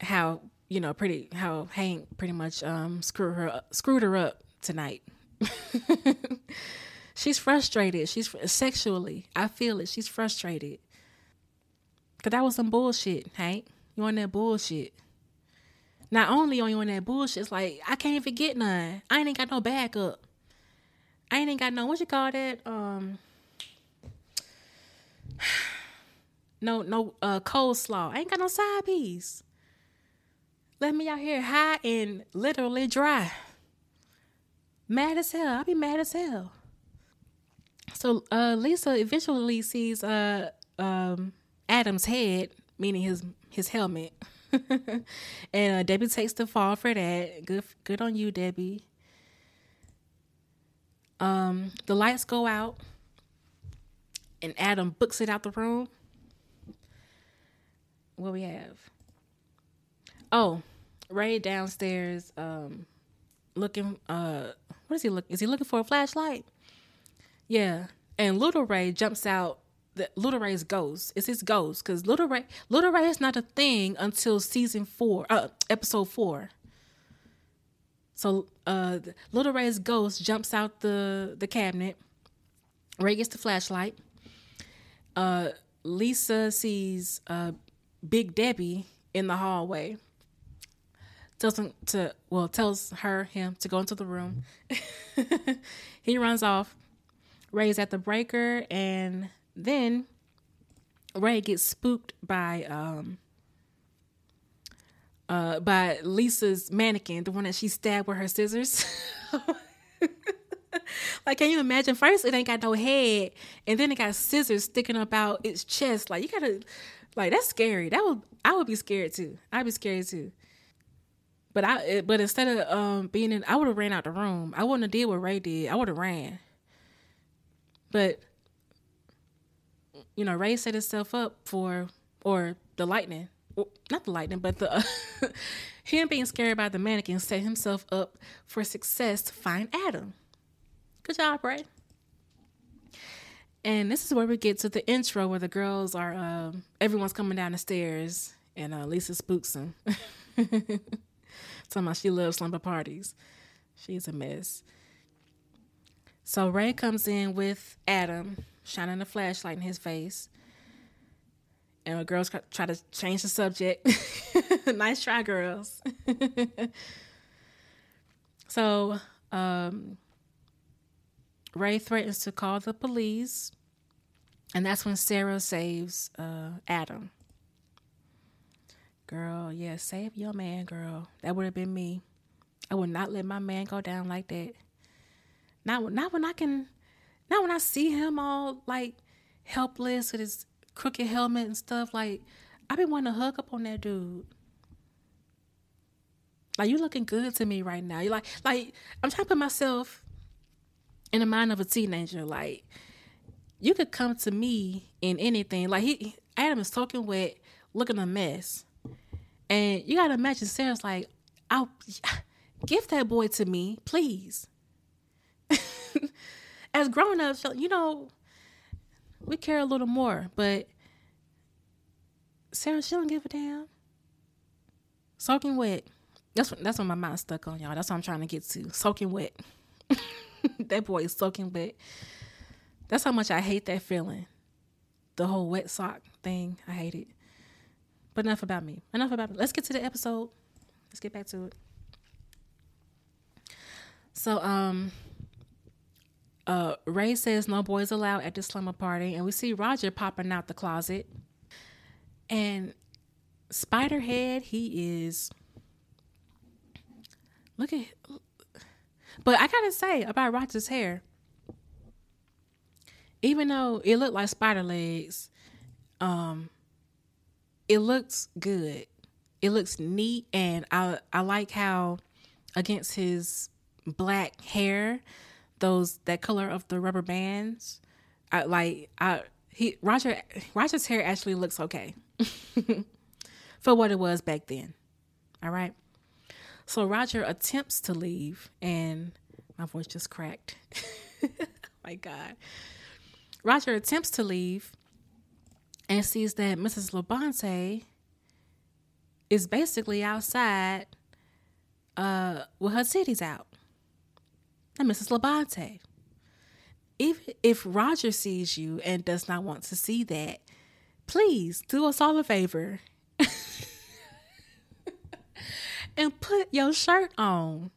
how 0.01 0.41
you 0.69 0.81
know 0.81 0.93
pretty 0.93 1.29
how 1.35 1.69
Hank 1.73 2.07
pretty 2.17 2.33
much 2.33 2.63
um, 2.63 3.03
screwed 3.03 3.37
her 3.37 3.63
screwed 3.71 4.03
her 4.03 4.17
up 4.17 4.43
tonight. 4.63 5.03
She's 7.15 7.39
frustrated. 7.39 8.09
She's 8.09 8.35
sexually. 8.45 9.27
I 9.35 9.49
feel 9.49 9.81
it. 9.81 9.89
She's 9.89 10.09
frustrated. 10.09 10.79
Cause 12.23 12.33
that 12.33 12.43
was 12.45 12.57
some 12.57 12.71
bullshit, 12.71 13.29
Hank. 13.35 13.67
You 13.95 14.03
on 14.05 14.17
that 14.17 14.33
bullshit. 14.33 14.93
Not 16.11 16.31
only 16.31 16.61
are 16.61 16.69
you 16.69 16.79
on 16.81 16.87
that 16.89 17.05
bullshit, 17.05 17.43
it's 17.43 17.53
like 17.53 17.81
I 17.89 17.97
can't 17.97 18.17
even 18.17 18.35
get 18.35 18.57
none. 18.57 19.03
I 19.11 19.21
ain't 19.21 19.37
got 19.37 19.51
no 19.51 19.61
backup. 19.61 20.27
I 21.31 21.39
ain't 21.39 21.61
got 21.61 21.73
no 21.73 21.87
what 21.87 22.01
you 22.01 22.07
call 22.07 22.33
that? 22.33 22.61
Um 22.67 23.19
no, 26.61 26.83
no 26.83 27.15
uh, 27.23 27.41
coleslaw. 27.41 28.13
I 28.15 28.21
ain't 28.21 28.31
got 28.31 28.39
no 28.39 28.49
side 28.49 28.85
piece. 28.85 29.43
Let 30.81 30.95
me 30.95 31.09
out 31.09 31.19
here 31.19 31.41
high 31.41 31.79
and 31.83 32.25
literally 32.35 32.87
dry. 32.87 33.33
Mad 34.89 35.19
as 35.19 35.33
hell. 35.33 35.59
I'll 35.59 35.65
be 35.65 35.75
mad 35.75 36.01
as 36.01 36.13
hell. 36.13 36.53
So 37.95 38.25
uh, 38.31 38.57
Lisa 38.59 38.95
eventually 38.97 39.63
sees 39.63 40.05
uh, 40.05 40.51
um, 40.79 41.33
Adam's 41.69 42.05
head, 42.05 42.51
meaning 42.79 43.03
his 43.03 43.25
his 43.49 43.69
helmet. 43.69 44.13
and 45.53 45.81
uh, 45.81 45.83
Debbie 45.83 46.09
takes 46.09 46.35
the 46.35 46.47
fall 46.47 46.77
for 46.77 46.93
that. 46.93 47.45
Good, 47.45 47.65
good 47.85 48.01
on 48.01 48.15
you, 48.15 48.31
Debbie. 48.31 48.87
Um, 51.19 51.73
the 51.87 51.95
lights 51.95 52.25
go 52.25 52.47
out 52.47 52.79
and 54.47 54.55
Adam 54.59 54.95
books 54.99 55.21
it 55.21 55.29
out 55.29 55.43
the 55.43 55.51
room. 55.51 55.89
What 58.17 58.33
we 58.33 58.43
have? 58.43 58.79
Oh, 60.33 60.63
Ray 61.11 61.39
downstairs, 61.39 62.33
um, 62.37 62.87
looking. 63.55 63.99
Uh, 64.09 64.53
what 64.87 64.97
is 64.97 65.03
he 65.03 65.11
look? 65.11 65.27
Is 65.29 65.41
he 65.41 65.47
looking 65.47 65.67
for 65.67 65.81
a 65.81 65.85
flashlight? 65.85 66.47
Yeah, 67.49 67.87
and 68.19 68.39
little 68.39 68.65
Ray 68.65 68.93
jumps 68.93 69.27
out 69.27 69.59
the 69.95 70.09
Little 70.15 70.41
Ray's 70.41 70.63
ghost. 70.65 71.13
It's 71.17 71.27
his 71.27 71.43
ghost 71.43 71.85
because 71.85 72.07
Little 72.07 72.29
Ray 72.29 72.45
Little 72.69 72.93
Ray 72.93 73.07
is 73.07 73.21
not 73.21 73.37
a 73.37 73.43
thing 73.43 73.97
until 73.99 74.41
season 74.41 74.85
four, 74.85 75.27
uh, 75.29 75.49
episode 75.69 76.09
four. 76.09 76.51
So 78.15 78.47
uh, 78.67 78.99
Little 79.33 79.53
Ray's 79.53 79.79
ghost 79.79 80.23
jumps 80.23 80.55
out 80.55 80.81
the 80.81 81.35
the 81.39 81.47
cabinet. 81.47 81.97
Ray 82.99 83.17
gets 83.17 83.29
the 83.29 83.39
flashlight. 83.39 83.99
Uh, 85.17 85.49
Lisa 85.83 86.53
sees 86.53 87.23
uh, 87.27 87.53
Big 88.07 88.35
Debbie 88.35 88.87
in 89.15 89.27
the 89.27 89.37
hallway. 89.37 89.97
Tells 91.39 91.59
him 91.59 91.73
to 91.87 92.15
well 92.31 92.49
tells 92.49 92.91
her 92.91 93.25
him 93.25 93.57
to 93.61 93.69
go 93.69 93.79
into 93.79 93.95
the 93.95 94.07
room. 94.07 94.45
he 96.03 96.17
runs 96.17 96.43
off. 96.43 96.75
Ray's 97.53 97.79
at 97.79 97.91
the 97.91 97.99
breaker, 97.99 98.65
and 98.71 99.29
then 99.55 100.07
Ray 101.15 101.41
gets 101.43 101.63
spooked 101.63 102.15
by 102.27 102.65
um 102.65 103.19
uh 105.29 105.61
by 105.61 105.99
Lisa's 106.03 106.71
mannequin, 106.71 107.25
the 107.25 107.33
one 107.33 107.45
that 107.45 107.55
she 107.55 107.69
stabbed 107.69 108.09
with 108.09 108.17
her 108.17 108.29
scissors. 108.29 108.87
like, 111.27 111.39
can 111.39 111.51
you 111.51 111.61
imagine? 111.61 111.95
First, 111.95 112.25
it 112.25 112.33
ain't 112.33 112.47
got 112.47 112.63
no 112.63 112.73
head, 112.73 113.33
and 113.67 113.79
then 113.79 113.93
it 113.93 113.99
got 113.99 114.15
scissors 114.15 114.65
sticking 114.65 114.97
up 114.97 115.13
out 115.13 115.41
its 115.45 115.65
chest. 115.65 116.09
Like, 116.09 116.23
you 116.23 116.29
gotta, 116.29 116.61
like, 117.17 117.33
that's 117.33 117.49
scary. 117.49 117.89
That 117.89 118.05
would, 118.05 118.23
I 118.45 118.55
would 118.55 118.67
be 118.67 118.77
scared 118.77 119.13
too. 119.13 119.39
I'd 119.53 119.65
be 119.65 119.71
scared 119.73 120.07
too. 120.07 120.33
But 121.53 121.65
I, 121.65 122.03
but 122.03 122.21
instead 122.21 122.49
of 122.49 122.69
um 122.71 123.07
being 123.09 123.33
in, 123.33 123.45
I 123.49 123.57
would 123.57 123.67
have 123.67 123.79
ran 123.79 123.93
out 123.93 124.05
the 124.05 124.11
room. 124.11 124.55
I 124.57 124.63
wouldn't 124.65 124.85
have 124.85 124.91
did 124.91 125.07
what 125.07 125.23
Ray 125.23 125.41
did. 125.41 125.69
I 125.69 125.75
would 125.75 125.89
have 125.89 125.99
ran. 125.99 126.39
But 127.91 128.21
you 130.17 130.25
know, 130.25 130.35
Ray 130.35 130.57
set 130.57 130.75
himself 130.75 131.15
up 131.15 131.37
for, 131.45 131.89
or 132.25 132.57
the 132.77 132.87
lightning, 132.87 133.29
well, 133.55 133.69
not 133.91 134.05
the 134.05 134.11
lightning, 134.11 134.39
but 134.39 134.59
the 134.59 134.87
him 135.85 136.09
being 136.09 136.27
scared 136.27 136.57
by 136.57 136.69
the 136.69 136.79
mannequin 136.79 137.19
set 137.19 137.41
himself 137.41 137.87
up 137.91 138.19
for 138.47 138.65
success 138.65 139.23
to 139.23 139.33
find 139.33 139.69
Adam. 139.75 140.15
Good 141.07 141.19
job, 141.19 141.45
Ray. 141.45 141.63
And 143.65 143.93
this 143.93 144.05
is 144.05 144.13
where 144.13 144.27
we 144.27 144.37
get 144.37 144.59
to 144.61 144.69
the 144.69 144.85
intro 144.89 145.29
where 145.29 145.39
the 145.39 145.47
girls 145.47 145.95
are, 145.95 146.13
um, 146.13 146.65
everyone's 146.81 147.13
coming 147.13 147.37
down 147.37 147.53
the 147.53 147.59
stairs, 147.59 148.35
and 148.57 148.75
uh, 148.75 148.85
Lisa 148.87 149.15
spooks 149.15 149.53
them. 149.53 149.75
Talking 150.37 150.81
about 151.75 151.97
she 151.97 152.11
loves 152.11 152.39
slumber 152.39 152.59
parties. 152.59 153.15
She's 153.77 154.09
a 154.09 154.13
mess. 154.13 154.65
So 156.25 156.49
Ray 156.49 156.73
comes 156.73 157.07
in 157.07 157.35
with 157.35 157.79
Adam, 157.87 158.39
shining 158.65 159.01
a 159.01 159.05
flashlight 159.05 159.59
in 159.59 159.63
his 159.63 159.79
face. 159.79 160.29
And 161.85 162.01
the 162.01 162.05
girls 162.05 162.33
try 162.51 162.67
to 162.67 162.77
change 162.91 163.23
the 163.23 163.29
subject. 163.29 163.87
nice 164.75 165.05
try, 165.05 165.23
girls. 165.23 165.81
so 168.49 168.99
um, 169.31 169.99
Ray 171.57 171.79
threatens 171.79 172.21
to 172.21 172.33
call 172.33 172.61
the 172.61 172.75
police. 172.75 173.51
And 174.55 174.65
that's 174.65 174.85
when 174.85 174.97
Sarah 174.97 175.41
saves 175.41 176.11
uh, 176.19 176.51
Adam. 176.69 177.11
Girl, 179.07 179.53
yeah, 179.53 179.77
save 179.77 180.17
your 180.17 180.33
man, 180.33 180.65
girl. 180.65 181.09
That 181.23 181.37
would 181.37 181.45
have 181.45 181.55
been 181.55 181.73
me. 181.73 182.03
I 182.71 182.75
would 182.75 182.91
not 182.91 183.13
let 183.13 183.25
my 183.25 183.39
man 183.39 183.65
go 183.65 183.81
down 183.81 184.09
like 184.09 184.29
that. 184.29 184.53
Not, 185.65 185.93
not 185.93 186.13
when 186.13 186.25
I 186.25 186.33
can 186.33 186.67
not 187.29 187.43
when 187.43 187.51
I 187.51 187.59
see 187.59 187.91
him 187.91 188.19
all 188.19 188.63
like 188.67 188.95
helpless 189.43 190.13
with 190.13 190.21
his 190.21 190.47
crooked 190.75 191.07
helmet 191.07 191.47
and 191.47 191.57
stuff, 191.57 191.93
like 191.93 192.23
I've 192.71 192.77
been 192.77 192.91
wanting 192.91 193.13
to 193.13 193.19
hug 193.19 193.39
up 193.39 193.53
on 193.53 193.65
that 193.65 193.81
dude. 193.81 194.27
Like 196.59 196.71
you 196.71 196.79
looking 196.79 197.05
good 197.05 197.35
to 197.37 197.47
me 197.47 197.63
right 197.63 197.83
now. 197.83 198.01
You're 198.01 198.13
like 198.13 198.27
like 198.45 198.73
I'm 199.03 199.11
trying 199.11 199.25
to 199.25 199.29
put 199.29 199.39
myself 199.39 200.05
in 201.17 201.21
the 201.21 201.27
mind 201.27 201.53
of 201.53 201.61
a 201.61 201.65
teenager. 201.65 202.25
Like 202.25 202.65
you 203.59 203.75
could 203.75 203.91
come 203.91 204.15
to 204.17 204.31
me 204.31 204.91
in 205.01 205.19
anything. 205.19 205.69
Like 205.69 205.83
he 205.83 206.15
Adam 206.37 206.61
is 206.61 206.69
soaking 206.69 207.07
wet, 207.07 207.37
looking 207.75 207.99
a 207.99 208.07
mess. 208.07 208.65
And 209.49 209.83
you 209.85 209.97
gotta 209.97 210.15
imagine 210.15 210.47
Sarah's 210.47 210.85
like, 210.85 211.09
I'll 211.51 211.69
give 212.67 212.89
that 212.89 213.09
boy 213.09 213.29
to 213.29 213.45
me, 213.45 213.79
please 213.85 214.47
as 216.75 216.89
grown 216.89 217.21
ups, 217.21 217.45
you 217.55 217.69
know, 217.69 218.09
we 219.25 219.37
care 219.37 219.59
a 219.59 219.65
little 219.65 219.87
more, 219.87 220.29
but 220.37 220.69
Sarah, 222.53 222.83
she 222.83 222.95
don't 222.95 223.07
give 223.07 223.25
a 223.25 223.29
damn. 223.29 223.67
Soaking 225.19 225.57
wet. 225.57 225.85
That's 226.35 226.51
what 226.51 226.63
that's 226.63 226.79
what 226.79 226.87
my 226.87 226.95
mind 226.95 227.19
stuck 227.19 227.49
on, 227.49 227.59
y'all. 227.59 227.75
That's 227.75 227.91
what 227.91 227.97
I'm 227.97 228.03
trying 228.03 228.21
to 228.21 228.27
get 228.27 228.43
to. 228.51 228.71
Soaking 228.71 229.11
wet. 229.11 229.33
that 230.59 230.85
boy 230.85 231.05
is 231.05 231.13
soaking 231.13 231.53
wet. 231.53 231.75
That's 232.89 233.05
how 233.05 233.13
much 233.13 233.31
I 233.31 233.41
hate 233.41 233.67
that 233.67 233.83
feeling. 233.83 234.27
The 235.17 235.27
whole 235.27 235.49
wet 235.49 235.71
sock 235.71 236.03
thing. 236.23 236.59
I 236.69 236.73
hate 236.73 236.95
it. 236.95 237.09
But 238.15 238.27
enough 238.27 238.43
about 238.43 238.65
me. 238.65 238.83
Enough 238.95 239.13
about 239.13 239.31
me. 239.31 239.37
Let's 239.39 239.53
get 239.53 239.65
to 239.65 239.73
the 239.73 239.85
episode. 239.85 240.31
Let's 240.91 241.01
get 241.01 241.13
back 241.13 241.27
to 241.27 241.45
it. 241.45 241.55
So 244.13 244.41
um 244.41 244.93
uh, 246.47 246.77
Ray 246.85 247.15
says 247.17 247.49
no 247.49 247.63
boys 247.63 247.91
allowed 247.91 248.23
at 248.23 248.35
the 248.35 248.43
slumber 248.43 248.73
party, 248.73 249.15
and 249.15 249.25
we 249.25 249.33
see 249.33 249.53
Roger 249.53 249.91
popping 249.91 250.31
out 250.31 250.47
the 250.47 250.55
closet. 250.55 251.09
And 252.31 252.73
Spiderhead, 253.51 254.43
he 254.43 255.07
is. 255.07 255.31
Look 257.57 257.73
at. 257.73 257.87
But 259.27 259.41
I 259.41 259.49
gotta 259.49 259.73
say 259.73 260.03
about 260.03 260.33
Roger's 260.33 260.69
hair, 260.69 261.03
even 263.23 263.49
though 263.49 263.83
it 263.85 263.97
looked 263.97 264.15
like 264.15 264.29
spider 264.29 264.63
legs, 264.63 265.31
um, 266.01 266.49
it 267.69 267.81
looks 267.81 268.29
good. 268.39 268.87
It 269.43 269.51
looks 269.51 269.81
neat, 269.81 270.27
and 270.33 270.65
I 270.71 271.01
I 271.13 271.23
like 271.23 271.51
how 271.51 271.99
against 272.55 272.95
his 272.95 273.49
black 273.85 274.41
hair 274.43 275.01
those 275.59 275.99
that 276.05 276.21
color 276.21 276.49
of 276.49 276.69
the 276.69 276.79
rubber 276.79 277.03
bands. 277.03 277.81
I 278.31 278.45
like 278.45 278.91
I 279.01 279.23
he 279.51 279.77
Roger 279.83 280.23
Roger's 280.55 280.87
hair 280.87 281.05
actually 281.05 281.35
looks 281.35 281.59
okay 281.59 281.97
for 283.59 283.75
what 283.75 283.91
it 283.91 283.99
was 283.99 284.21
back 284.21 284.47
then. 284.47 284.75
All 285.43 285.51
right. 285.51 285.75
So 286.67 286.85
Roger 286.85 287.23
attempts 287.23 287.81
to 287.83 287.95
leave 287.95 288.51
and 288.61 289.13
my 289.57 289.67
voice 289.67 289.87
just 289.87 290.11
cracked. 290.11 290.57
oh 291.23 291.29
my 291.85 291.95
God. 291.95 292.37
Roger 293.45 293.75
attempts 293.75 294.11
to 294.13 294.23
leave 294.25 294.73
and 295.89 296.05
sees 296.05 296.35
that 296.35 296.59
Mrs. 296.59 296.91
Labonte 296.91 297.85
is 299.31 299.47
basically 299.47 300.03
outside 300.03 300.87
uh, 301.97 302.43
with 302.59 302.73
her 302.73 302.81
titties 302.81 303.23
out 303.23 303.47
and 304.79 304.91
Mrs. 304.91 305.09
Labonte. 305.09 305.81
If 306.99 307.29
if 307.43 307.63
Roger 307.65 308.11
sees 308.11 308.57
you 308.57 308.81
and 308.85 309.05
does 309.05 309.29
not 309.29 309.43
want 309.43 309.63
to 309.65 309.77
see 309.77 310.03
that, 310.05 310.39
please 311.07 311.63
do 311.69 311.87
us 311.87 312.01
all 312.01 312.19
a 312.19 312.25
favor 312.25 312.81
and 315.97 316.21
put 316.21 316.49
your 316.53 316.73
shirt 316.73 317.13
on. 317.17 317.71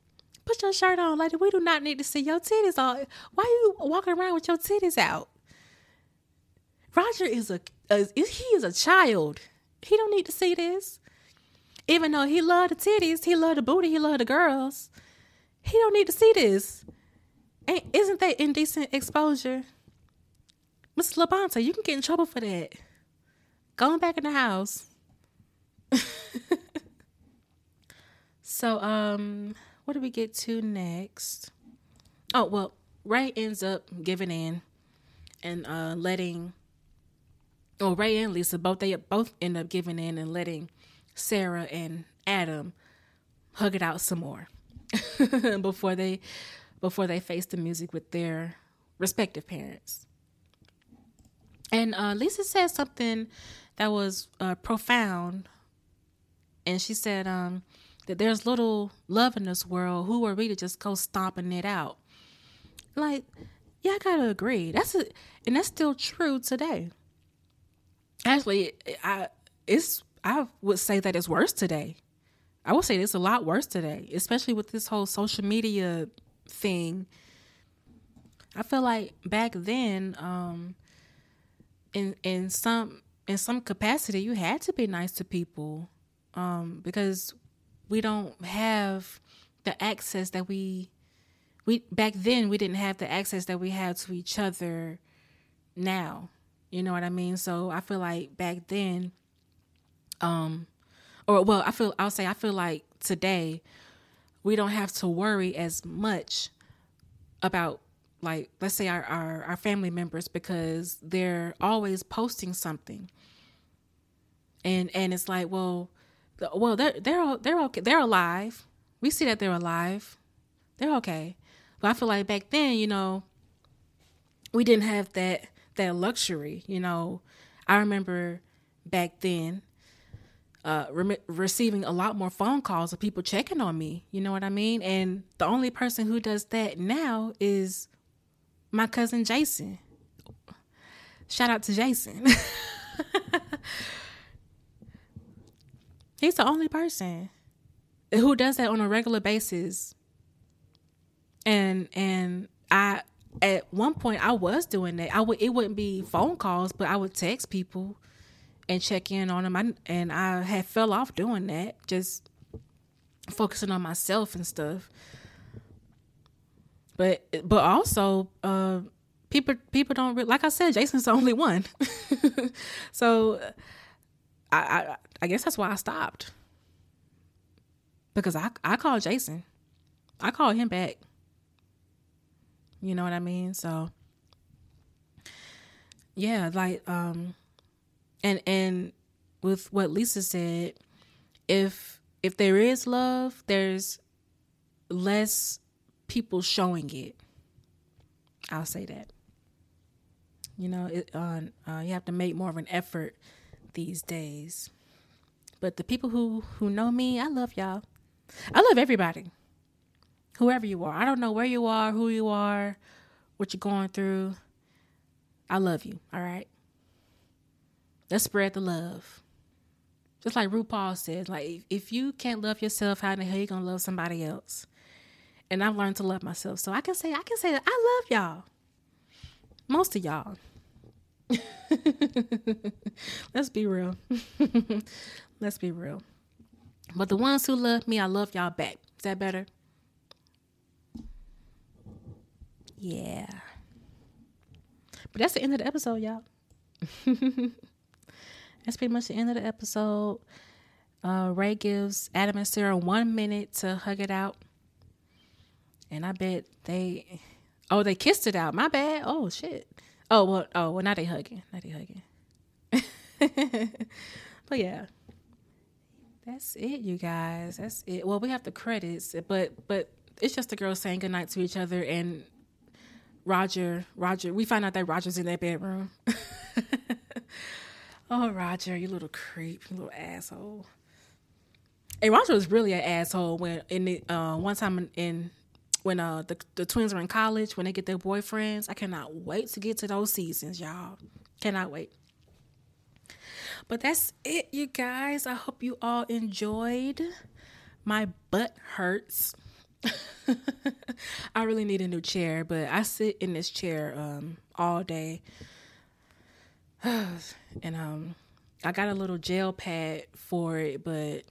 Put 0.45 0.61
your 0.61 0.73
shirt 0.73 0.99
on, 0.99 1.17
lady. 1.17 1.35
We 1.35 1.49
do 1.51 1.59
not 1.59 1.83
need 1.83 1.99
to 1.99 2.03
see 2.03 2.19
your 2.19 2.39
titties 2.39 2.77
all. 2.77 2.95
Why 3.33 3.43
are 3.43 3.45
you 3.45 3.75
walking 3.79 4.13
around 4.17 4.33
with 4.33 4.47
your 4.47 4.57
titties 4.57 4.97
out? 4.97 5.29
Roger 6.95 7.25
is 7.25 7.51
a, 7.51 7.59
a 7.89 8.07
he 8.15 8.43
is 8.55 8.63
a 8.63 8.71
child. 8.71 9.39
He 9.81 9.95
don't 9.95 10.11
need 10.11 10.25
to 10.25 10.31
see 10.31 10.55
this. 10.55 10.99
Even 11.87 12.11
though 12.11 12.25
he 12.25 12.41
loved 12.41 12.71
the 12.71 12.75
titties, 12.75 13.25
he 13.25 13.35
loved 13.35 13.57
the 13.57 13.61
booty, 13.61 13.89
he 13.89 13.99
loved 13.99 14.19
the 14.19 14.25
girls. 14.25 14.89
He 15.61 15.77
don't 15.77 15.93
need 15.93 16.07
to 16.07 16.11
see 16.11 16.31
this. 16.33 16.85
Ain't 17.67 17.85
isn't 17.93 18.19
that 18.19 18.39
indecent 18.39 18.89
exposure? 18.91 19.63
Mrs. 20.99 21.23
Labonte, 21.23 21.63
you 21.63 21.73
can 21.73 21.83
get 21.83 21.95
in 21.95 22.01
trouble 22.01 22.25
for 22.25 22.39
that. 22.39 22.73
Going 23.75 23.99
back 23.99 24.17
in 24.17 24.23
the 24.23 24.31
house. 24.31 24.85
so, 28.59 28.81
um, 28.81 29.55
what 29.85 29.93
do 29.93 30.01
we 30.01 30.09
get 30.09 30.33
to 30.33 30.61
next? 30.61 31.51
Oh, 32.33 32.43
well, 32.43 32.73
Ray 33.05 33.31
ends 33.37 33.63
up 33.63 33.83
giving 34.03 34.31
in 34.31 34.61
and 35.41 35.65
uh 35.65 35.95
letting 35.95 36.51
oh 37.79 37.95
Ray 37.95 38.17
and 38.17 38.33
Lisa 38.33 38.57
both 38.57 38.79
they 38.79 38.93
both 38.95 39.33
end 39.41 39.55
up 39.55 39.69
giving 39.69 39.97
in 39.97 40.17
and 40.17 40.33
letting 40.33 40.69
Sarah 41.15 41.69
and 41.71 42.03
Adam 42.27 42.73
hug 43.53 43.75
it 43.75 43.81
out 43.81 44.01
some 44.01 44.19
more. 44.19 44.49
before 45.61 45.95
they 45.95 46.19
before 46.81 47.07
they 47.07 47.21
face 47.21 47.45
the 47.45 47.55
music 47.55 47.93
with 47.93 48.11
their 48.11 48.55
respective 48.97 49.47
parents. 49.47 50.05
And 51.71 51.95
uh, 51.95 52.13
Lisa 52.13 52.43
said 52.43 52.67
something 52.67 53.27
that 53.77 53.89
was 53.89 54.27
uh, 54.41 54.55
profound, 54.55 55.47
and 56.65 56.81
she 56.81 56.93
said 56.93 57.25
um, 57.25 57.61
that 58.09 58.17
there's 58.17 58.43
little 58.43 58.91
love 59.07 59.37
in 59.37 59.43
this 59.43 59.67
world. 59.67 60.07
Who 60.07 60.25
are 60.25 60.33
we 60.33 60.47
to 60.47 60.55
just 60.55 60.79
go 60.79 60.95
stomping 60.95 61.51
it 61.51 61.63
out? 61.63 61.99
Like, 62.95 63.23
yeah, 63.83 63.91
I 63.91 63.97
gotta 63.99 64.29
agree. 64.29 64.71
That's 64.71 64.95
a, 64.95 65.05
and 65.45 65.55
that's 65.55 65.67
still 65.67 65.93
true 65.93 66.39
today. 66.39 66.89
Actually, 68.25 68.73
I 69.03 69.27
it's 69.67 70.01
I 70.23 70.47
would 70.63 70.79
say 70.79 70.99
that 70.99 71.15
it's 71.15 71.29
worse 71.29 71.53
today. 71.53 71.97
I 72.65 72.73
would 72.73 72.83
say 72.83 72.97
it's 72.97 73.13
a 73.13 73.19
lot 73.19 73.45
worse 73.45 73.67
today, 73.67 74.09
especially 74.11 74.55
with 74.55 74.71
this 74.71 74.87
whole 74.87 75.05
social 75.05 75.45
media 75.45 76.09
thing. 76.47 77.05
I 78.55 78.63
feel 78.63 78.81
like 78.81 79.13
back 79.23 79.51
then, 79.53 80.15
um, 80.17 80.73
in 81.93 82.15
in 82.23 82.49
some 82.49 83.03
in 83.27 83.37
some 83.37 83.61
capacity, 83.61 84.19
you 84.19 84.33
had 84.33 84.61
to 84.61 84.73
be 84.73 84.87
nice 84.87 85.11
to 85.11 85.23
people, 85.23 85.91
um, 86.33 86.81
because 86.83 87.35
we 87.89 88.01
don't 88.01 88.39
have 88.45 89.19
the 89.63 89.81
access 89.83 90.29
that 90.29 90.47
we 90.47 90.89
we 91.65 91.83
back 91.91 92.13
then 92.15 92.49
we 92.49 92.57
didn't 92.57 92.77
have 92.77 92.97
the 92.97 93.11
access 93.11 93.45
that 93.45 93.59
we 93.59 93.71
have 93.71 93.97
to 93.97 94.13
each 94.13 94.39
other 94.39 94.99
now. 95.75 96.29
You 96.69 96.83
know 96.83 96.93
what 96.93 97.03
I 97.03 97.09
mean? 97.09 97.37
So 97.37 97.71
I 97.71 97.81
feel 97.81 97.99
like 97.99 98.37
back 98.37 98.67
then, 98.67 99.11
um, 100.21 100.67
or 101.27 101.43
well, 101.43 101.63
I 101.65 101.71
feel 101.71 101.93
I'll 101.97 102.11
say 102.11 102.27
I 102.27 102.33
feel 102.33 102.53
like 102.53 102.85
today 102.99 103.61
we 104.43 104.55
don't 104.55 104.69
have 104.69 104.91
to 104.93 105.07
worry 105.07 105.55
as 105.55 105.83
much 105.83 106.49
about 107.41 107.81
like 108.21 108.49
let's 108.61 108.75
say 108.75 108.87
our, 108.87 109.03
our, 109.03 109.43
our 109.45 109.57
family 109.57 109.89
members 109.89 110.27
because 110.27 110.97
they're 111.01 111.55
always 111.61 112.03
posting 112.03 112.53
something 112.53 113.09
and 114.65 114.89
and 114.93 115.13
it's 115.13 115.29
like 115.29 115.49
well 115.49 115.89
well 116.53 116.75
they're 116.75 116.99
they're 116.99 117.37
they're 117.37 117.61
okay 117.61 117.81
they're 117.81 117.99
alive 117.99 118.65
we 119.01 119.09
see 119.09 119.25
that 119.25 119.39
they're 119.39 119.53
alive 119.53 120.17
they're 120.77 120.95
okay 120.95 121.35
but 121.79 121.89
i 121.89 121.93
feel 121.93 122.07
like 122.07 122.27
back 122.27 122.49
then 122.49 122.73
you 122.73 122.87
know 122.87 123.23
we 124.53 124.63
didn't 124.63 124.83
have 124.83 125.11
that 125.13 125.45
that 125.75 125.95
luxury 125.95 126.63
you 126.67 126.79
know 126.79 127.21
i 127.67 127.77
remember 127.77 128.41
back 128.85 129.19
then 129.21 129.61
uh, 130.65 130.85
re- 130.91 131.17
receiving 131.27 131.83
a 131.83 131.91
lot 131.91 132.15
more 132.15 132.29
phone 132.29 132.61
calls 132.61 132.91
of 132.93 132.99
people 132.99 133.23
checking 133.23 133.61
on 133.61 133.77
me. 133.77 134.05
You 134.11 134.21
know 134.21 134.31
what 134.31 134.43
I 134.43 134.49
mean? 134.49 134.81
And 134.81 135.23
the 135.37 135.45
only 135.45 135.69
person 135.69 136.07
who 136.07 136.19
does 136.19 136.45
that 136.45 136.77
now 136.77 137.33
is 137.39 137.87
my 138.71 138.87
cousin 138.87 139.23
Jason. 139.23 139.79
Shout 141.27 141.49
out 141.49 141.63
to 141.63 141.73
Jason. 141.73 142.25
He's 146.19 146.35
the 146.35 146.47
only 146.47 146.67
person 146.67 147.29
who 148.13 148.35
does 148.35 148.57
that 148.57 148.69
on 148.69 148.81
a 148.81 148.87
regular 148.87 149.19
basis. 149.19 149.95
And 151.45 151.87
and 151.93 152.47
I 152.69 153.01
at 153.41 153.71
one 153.71 153.93
point 153.93 154.25
I 154.25 154.33
was 154.33 154.65
doing 154.65 154.97
that. 154.97 155.15
I 155.15 155.21
would 155.21 155.41
it 155.41 155.49
wouldn't 155.49 155.75
be 155.75 156.01
phone 156.01 156.37
calls, 156.37 156.71
but 156.71 156.87
I 156.87 156.95
would 156.95 157.13
text 157.13 157.49
people 157.49 157.97
and 158.67 158.81
check 158.81 159.11
in 159.11 159.29
on 159.29 159.43
them. 159.43 159.55
I, 159.55 159.73
and 159.85 160.11
I 160.11 160.41
had 160.41 160.65
fell 160.65 160.93
off 160.93 161.15
doing 161.15 161.47
that, 161.47 161.75
just 161.87 162.29
focusing 163.29 163.71
on 163.71 163.81
myself 163.81 164.35
and 164.35 164.45
stuff. 164.45 164.89
But 166.97 167.25
but 167.43 167.63
also, 167.63 168.29
uh, 168.43 168.81
people 169.29 169.55
people 169.71 169.93
don't 169.93 170.15
re- 170.15 170.23
like 170.25 170.43
I 170.43 170.49
said. 170.49 170.73
Jason's 170.73 171.05
the 171.05 171.11
only 171.11 171.33
one, 171.33 171.65
so 172.91 173.39
I, 174.51 174.57
I 174.57 174.95
I 175.21 175.27
guess 175.27 175.43
that's 175.43 175.57
why 175.57 175.69
I 175.71 175.75
stopped 175.75 176.31
because 178.13 178.35
I 178.35 178.49
I 178.63 178.75
called 178.75 179.01
Jason, 179.01 179.43
I 180.19 180.31
called 180.31 180.55
him 180.55 180.67
back. 180.67 180.97
You 182.81 182.95
know 182.95 183.03
what 183.03 183.13
I 183.13 183.19
mean? 183.19 183.53
So 183.53 183.89
yeah, 186.15 186.49
like 186.53 186.87
um 186.89 187.35
and 188.23 188.41
and 188.45 188.93
with 189.41 189.71
what 189.71 189.89
Lisa 189.91 190.21
said, 190.21 190.73
if 191.47 192.01
if 192.23 192.37
there 192.37 192.57
is 192.57 192.85
love, 192.87 193.43
there's 193.47 193.99
less 194.89 195.59
people 196.07 196.41
showing 196.41 196.93
it. 196.93 197.15
I'll 198.51 198.65
say 198.65 198.85
that. 198.85 199.13
You 200.57 200.67
know, 200.67 200.87
it, 200.87 201.09
uh, 201.13 201.41
uh, 201.65 201.79
you 201.79 201.93
have 201.93 202.03
to 202.05 202.11
make 202.11 202.35
more 202.35 202.49
of 202.49 202.57
an 202.57 202.67
effort 202.69 203.15
these 203.73 204.01
days. 204.01 204.69
But 205.59 205.77
the 205.77 205.83
people 205.83 206.09
who 206.09 206.41
who 206.57 206.69
know 206.69 206.91
me, 206.91 207.19
I 207.19 207.27
love 207.27 207.57
y'all. 207.57 207.83
I 208.53 208.61
love 208.61 208.77
everybody. 208.77 209.31
Whoever 210.37 210.65
you 210.65 210.83
are. 210.85 210.93
I 210.93 211.05
don't 211.05 211.19
know 211.19 211.31
where 211.31 211.45
you 211.45 211.65
are, 211.65 211.91
who 211.91 212.07
you 212.07 212.27
are, 212.27 212.77
what 213.37 213.53
you're 213.53 213.59
going 213.59 213.89
through. 213.89 214.35
I 215.49 215.57
love 215.57 215.83
you, 215.83 215.99
all 216.13 216.21
right? 216.21 216.47
Let's 218.09 218.23
spread 218.23 218.53
the 218.53 218.61
love. 218.61 219.21
Just 220.23 220.35
like 220.35 220.49
RuPaul 220.49 220.97
says, 220.97 221.29
like 221.29 221.63
if 221.69 221.91
you 221.91 222.11
can't 222.13 222.41
love 222.41 222.61
yourself, 222.61 223.01
how 223.01 223.13
in 223.13 223.19
the 223.19 223.25
hell 223.25 223.39
you 223.39 223.47
gonna 223.47 223.65
love 223.65 223.81
somebody 223.81 224.23
else? 224.23 224.65
And 225.51 225.63
I've 225.63 225.75
learned 225.75 225.95
to 225.97 226.03
love 226.03 226.23
myself. 226.23 226.59
So 226.59 226.71
I 226.71 226.81
can 226.81 226.95
say 226.95 227.13
I 227.13 227.23
can 227.23 227.37
say 227.37 227.51
that 227.51 227.63
I 227.65 228.01
love 228.01 228.11
y'all. 228.11 228.43
Most 229.67 229.95
of 229.95 230.03
y'all. 230.03 230.37
Let's 233.33 233.49
be 233.49 233.65
real. 233.65 233.95
Let's 235.39 235.57
be 235.57 235.71
real. 235.71 236.01
But 236.95 237.09
the 237.09 237.17
ones 237.17 237.45
who 237.45 237.55
love 237.55 237.87
me, 237.87 237.99
I 237.99 238.07
love 238.07 238.33
y'all 238.33 238.49
back. 238.49 238.77
Is 238.97 239.03
that 239.03 239.19
better? 239.19 239.45
Yeah. 242.77 243.27
But 245.11 245.21
that's 245.21 245.33
the 245.33 245.41
end 245.41 245.53
of 245.53 245.59
the 245.59 245.67
episode, 245.67 246.01
y'all. 246.01 246.23
that's 247.05 248.77
pretty 248.77 248.93
much 248.93 249.07
the 249.07 249.13
end 249.13 249.29
of 249.29 249.35
the 249.35 249.45
episode. 249.45 250.19
Uh, 251.03 251.31
Ray 251.33 251.55
gives 251.55 252.09
Adam 252.13 252.37
and 252.37 252.47
Sarah 252.47 252.75
one 252.75 253.15
minute 253.15 253.53
to 253.55 253.75
hug 253.75 253.99
it 253.99 254.11
out. 254.11 254.37
And 255.91 256.05
I 256.05 256.11
bet 256.11 256.45
they, 256.65 257.19
oh, 257.71 257.83
they 257.83 257.95
kissed 257.95 258.27
it 258.27 258.35
out. 258.35 258.53
My 258.53 258.67
bad. 258.67 259.03
Oh, 259.05 259.29
shit. 259.29 259.67
Oh, 260.11 260.25
well, 260.25 260.47
oh, 260.55 260.71
well, 260.71 260.83
now 260.83 260.93
they 260.93 261.05
hugging. 261.05 261.43
Now 261.53 261.59
they 261.59 261.69
hugging. 261.69 262.01
but 264.49 264.59
yeah, 264.59 264.85
that's 266.25 266.55
it, 266.55 266.81
you 266.81 266.97
guys. 266.97 267.57
That's 267.57 267.83
it. 267.85 268.07
Well, 268.07 268.19
we 268.19 268.29
have 268.29 268.43
the 268.43 268.51
credits, 268.51 269.15
but 269.27 269.51
but 269.67 269.89
it's 270.21 270.35
just 270.35 270.49
the 270.49 270.55
girls 270.55 270.79
saying 270.79 270.99
goodnight 270.99 271.29
to 271.29 271.41
each 271.41 271.57
other 271.57 271.83
and 271.83 272.23
Roger. 273.25 273.85
Roger. 273.95 274.33
We 274.33 274.45
find 274.45 274.65
out 274.65 274.73
that 274.73 274.85
Roger's 274.85 275.17
in 275.17 275.25
that 275.27 275.39
bedroom. 275.39 275.91
oh, 278.11 278.29
Roger, 278.29 278.75
you 278.75 278.87
little 278.87 279.09
creep, 279.09 279.63
you 279.69 279.77
little 279.77 279.91
asshole. 279.95 280.65
And 282.01 282.11
Roger 282.11 282.33
was 282.33 282.49
really 282.49 282.73
an 282.73 282.81
asshole 282.81 283.37
when 283.37 283.61
in 283.69 283.85
the 283.85 284.03
uh, 284.09 284.37
one 284.37 284.55
time 284.55 284.77
in, 284.77 284.89
in 284.95 285.31
when 285.83 285.99
uh 285.99 286.23
the, 286.27 286.37
the 286.55 286.65
twins 286.65 286.93
are 286.93 286.99
in 286.99 287.07
college 287.07 287.57
when 287.57 287.65
they 287.65 287.71
get 287.71 287.85
their 287.85 287.97
boyfriends. 287.97 288.69
I 288.69 288.73
cannot 288.73 289.15
wait 289.15 289.49
to 289.49 289.59
get 289.59 289.77
to 289.79 289.87
those 289.87 290.13
seasons, 290.13 290.59
y'all. 290.59 290.97
Cannot 291.41 291.71
wait. 291.71 291.91
But 293.67 293.81
that's 293.81 294.13
it, 294.23 294.49
you 294.51 294.67
guys. 294.67 295.25
I 295.25 295.33
hope 295.33 295.61
you 295.61 295.77
all 295.81 296.03
enjoyed. 296.03 297.01
My 297.85 298.07
butt 298.31 298.55
hurts. 298.75 299.35
I 301.35 301.43
really 301.43 301.65
need 301.65 301.81
a 301.81 301.87
new 301.87 302.01
chair, 302.01 302.43
but 302.43 302.67
I 302.69 302.81
sit 302.83 303.17
in 303.19 303.33
this 303.33 303.49
chair 303.49 303.93
um, 303.97 304.37
all 304.55 304.83
day. 304.83 305.21
and 306.83 307.75
um 307.75 308.15
I 308.63 308.71
got 308.73 308.89
a 308.89 308.93
little 308.93 309.17
gel 309.17 309.53
pad 309.53 310.03
for 310.15 310.57
it, 310.57 310.83
but 310.83 311.23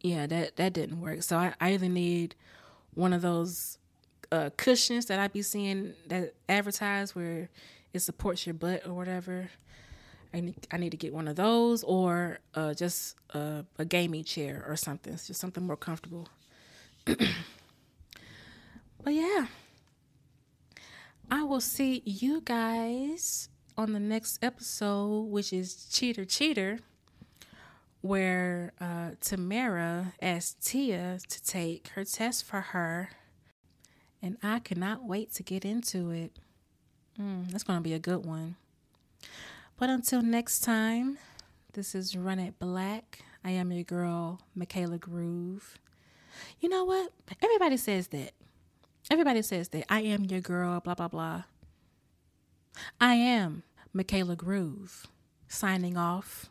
yeah, 0.00 0.26
that 0.26 0.56
that 0.56 0.72
didn't 0.72 1.00
work. 1.00 1.22
So 1.22 1.36
I, 1.36 1.54
I 1.60 1.72
either 1.72 1.88
need 1.88 2.34
one 2.94 3.12
of 3.12 3.22
those 3.22 3.78
uh, 4.30 4.50
cushions 4.56 5.06
that 5.06 5.18
I 5.18 5.28
be 5.28 5.42
seeing 5.42 5.94
that 6.08 6.34
advertise 6.48 7.14
where 7.14 7.48
it 7.92 8.00
supports 8.00 8.46
your 8.46 8.54
butt 8.54 8.86
or 8.86 8.94
whatever. 8.94 9.50
I 10.32 10.40
need, 10.40 10.66
I 10.70 10.76
need 10.76 10.90
to 10.90 10.98
get 10.98 11.14
one 11.14 11.26
of 11.26 11.36
those 11.36 11.82
or 11.84 12.40
uh, 12.54 12.74
just 12.74 13.16
a, 13.30 13.64
a 13.78 13.84
gaming 13.84 14.24
chair 14.24 14.64
or 14.68 14.76
something. 14.76 15.12
It's 15.12 15.26
just 15.26 15.40
something 15.40 15.66
more 15.66 15.76
comfortable. 15.76 16.28
but 17.04 17.18
yeah, 19.06 19.46
I 21.30 21.44
will 21.44 21.60
see 21.60 22.02
you 22.04 22.42
guys 22.44 23.48
on 23.76 23.92
the 23.92 24.00
next 24.00 24.38
episode, 24.42 25.28
which 25.28 25.52
is 25.52 25.86
Cheater 25.90 26.24
Cheater, 26.24 26.80
where 28.00 28.72
uh, 28.80 29.10
Tamera 29.20 30.12
asked 30.22 30.64
Tia 30.64 31.18
to 31.28 31.42
take 31.42 31.88
her 31.88 32.04
test 32.04 32.44
for 32.44 32.60
her. 32.60 33.10
And 34.22 34.36
I 34.42 34.58
cannot 34.58 35.04
wait 35.04 35.32
to 35.34 35.42
get 35.42 35.64
into 35.64 36.10
it. 36.10 36.32
Mm, 37.20 37.50
that's 37.50 37.64
going 37.64 37.78
to 37.78 37.82
be 37.82 37.94
a 37.94 37.98
good 37.98 38.24
one. 38.24 38.56
But 39.76 39.90
until 39.90 40.22
next 40.22 40.60
time, 40.60 41.18
this 41.72 41.94
is 41.94 42.16
Run 42.16 42.38
It 42.38 42.58
Black. 42.58 43.20
I 43.44 43.50
am 43.50 43.70
your 43.70 43.84
girl, 43.84 44.40
Michaela 44.54 44.98
Groove. 44.98 45.78
You 46.60 46.68
know 46.68 46.84
what? 46.84 47.12
Everybody 47.42 47.76
says 47.76 48.08
that. 48.08 48.32
Everybody 49.10 49.42
says 49.42 49.68
that. 49.68 49.84
I 49.88 50.00
am 50.02 50.24
your 50.24 50.40
girl, 50.40 50.80
blah, 50.80 50.94
blah, 50.94 51.08
blah. 51.08 51.44
I 53.00 53.14
am 53.14 53.62
Michaela 53.92 54.36
Groove. 54.36 55.06
Signing 55.48 55.96
off. 55.96 56.50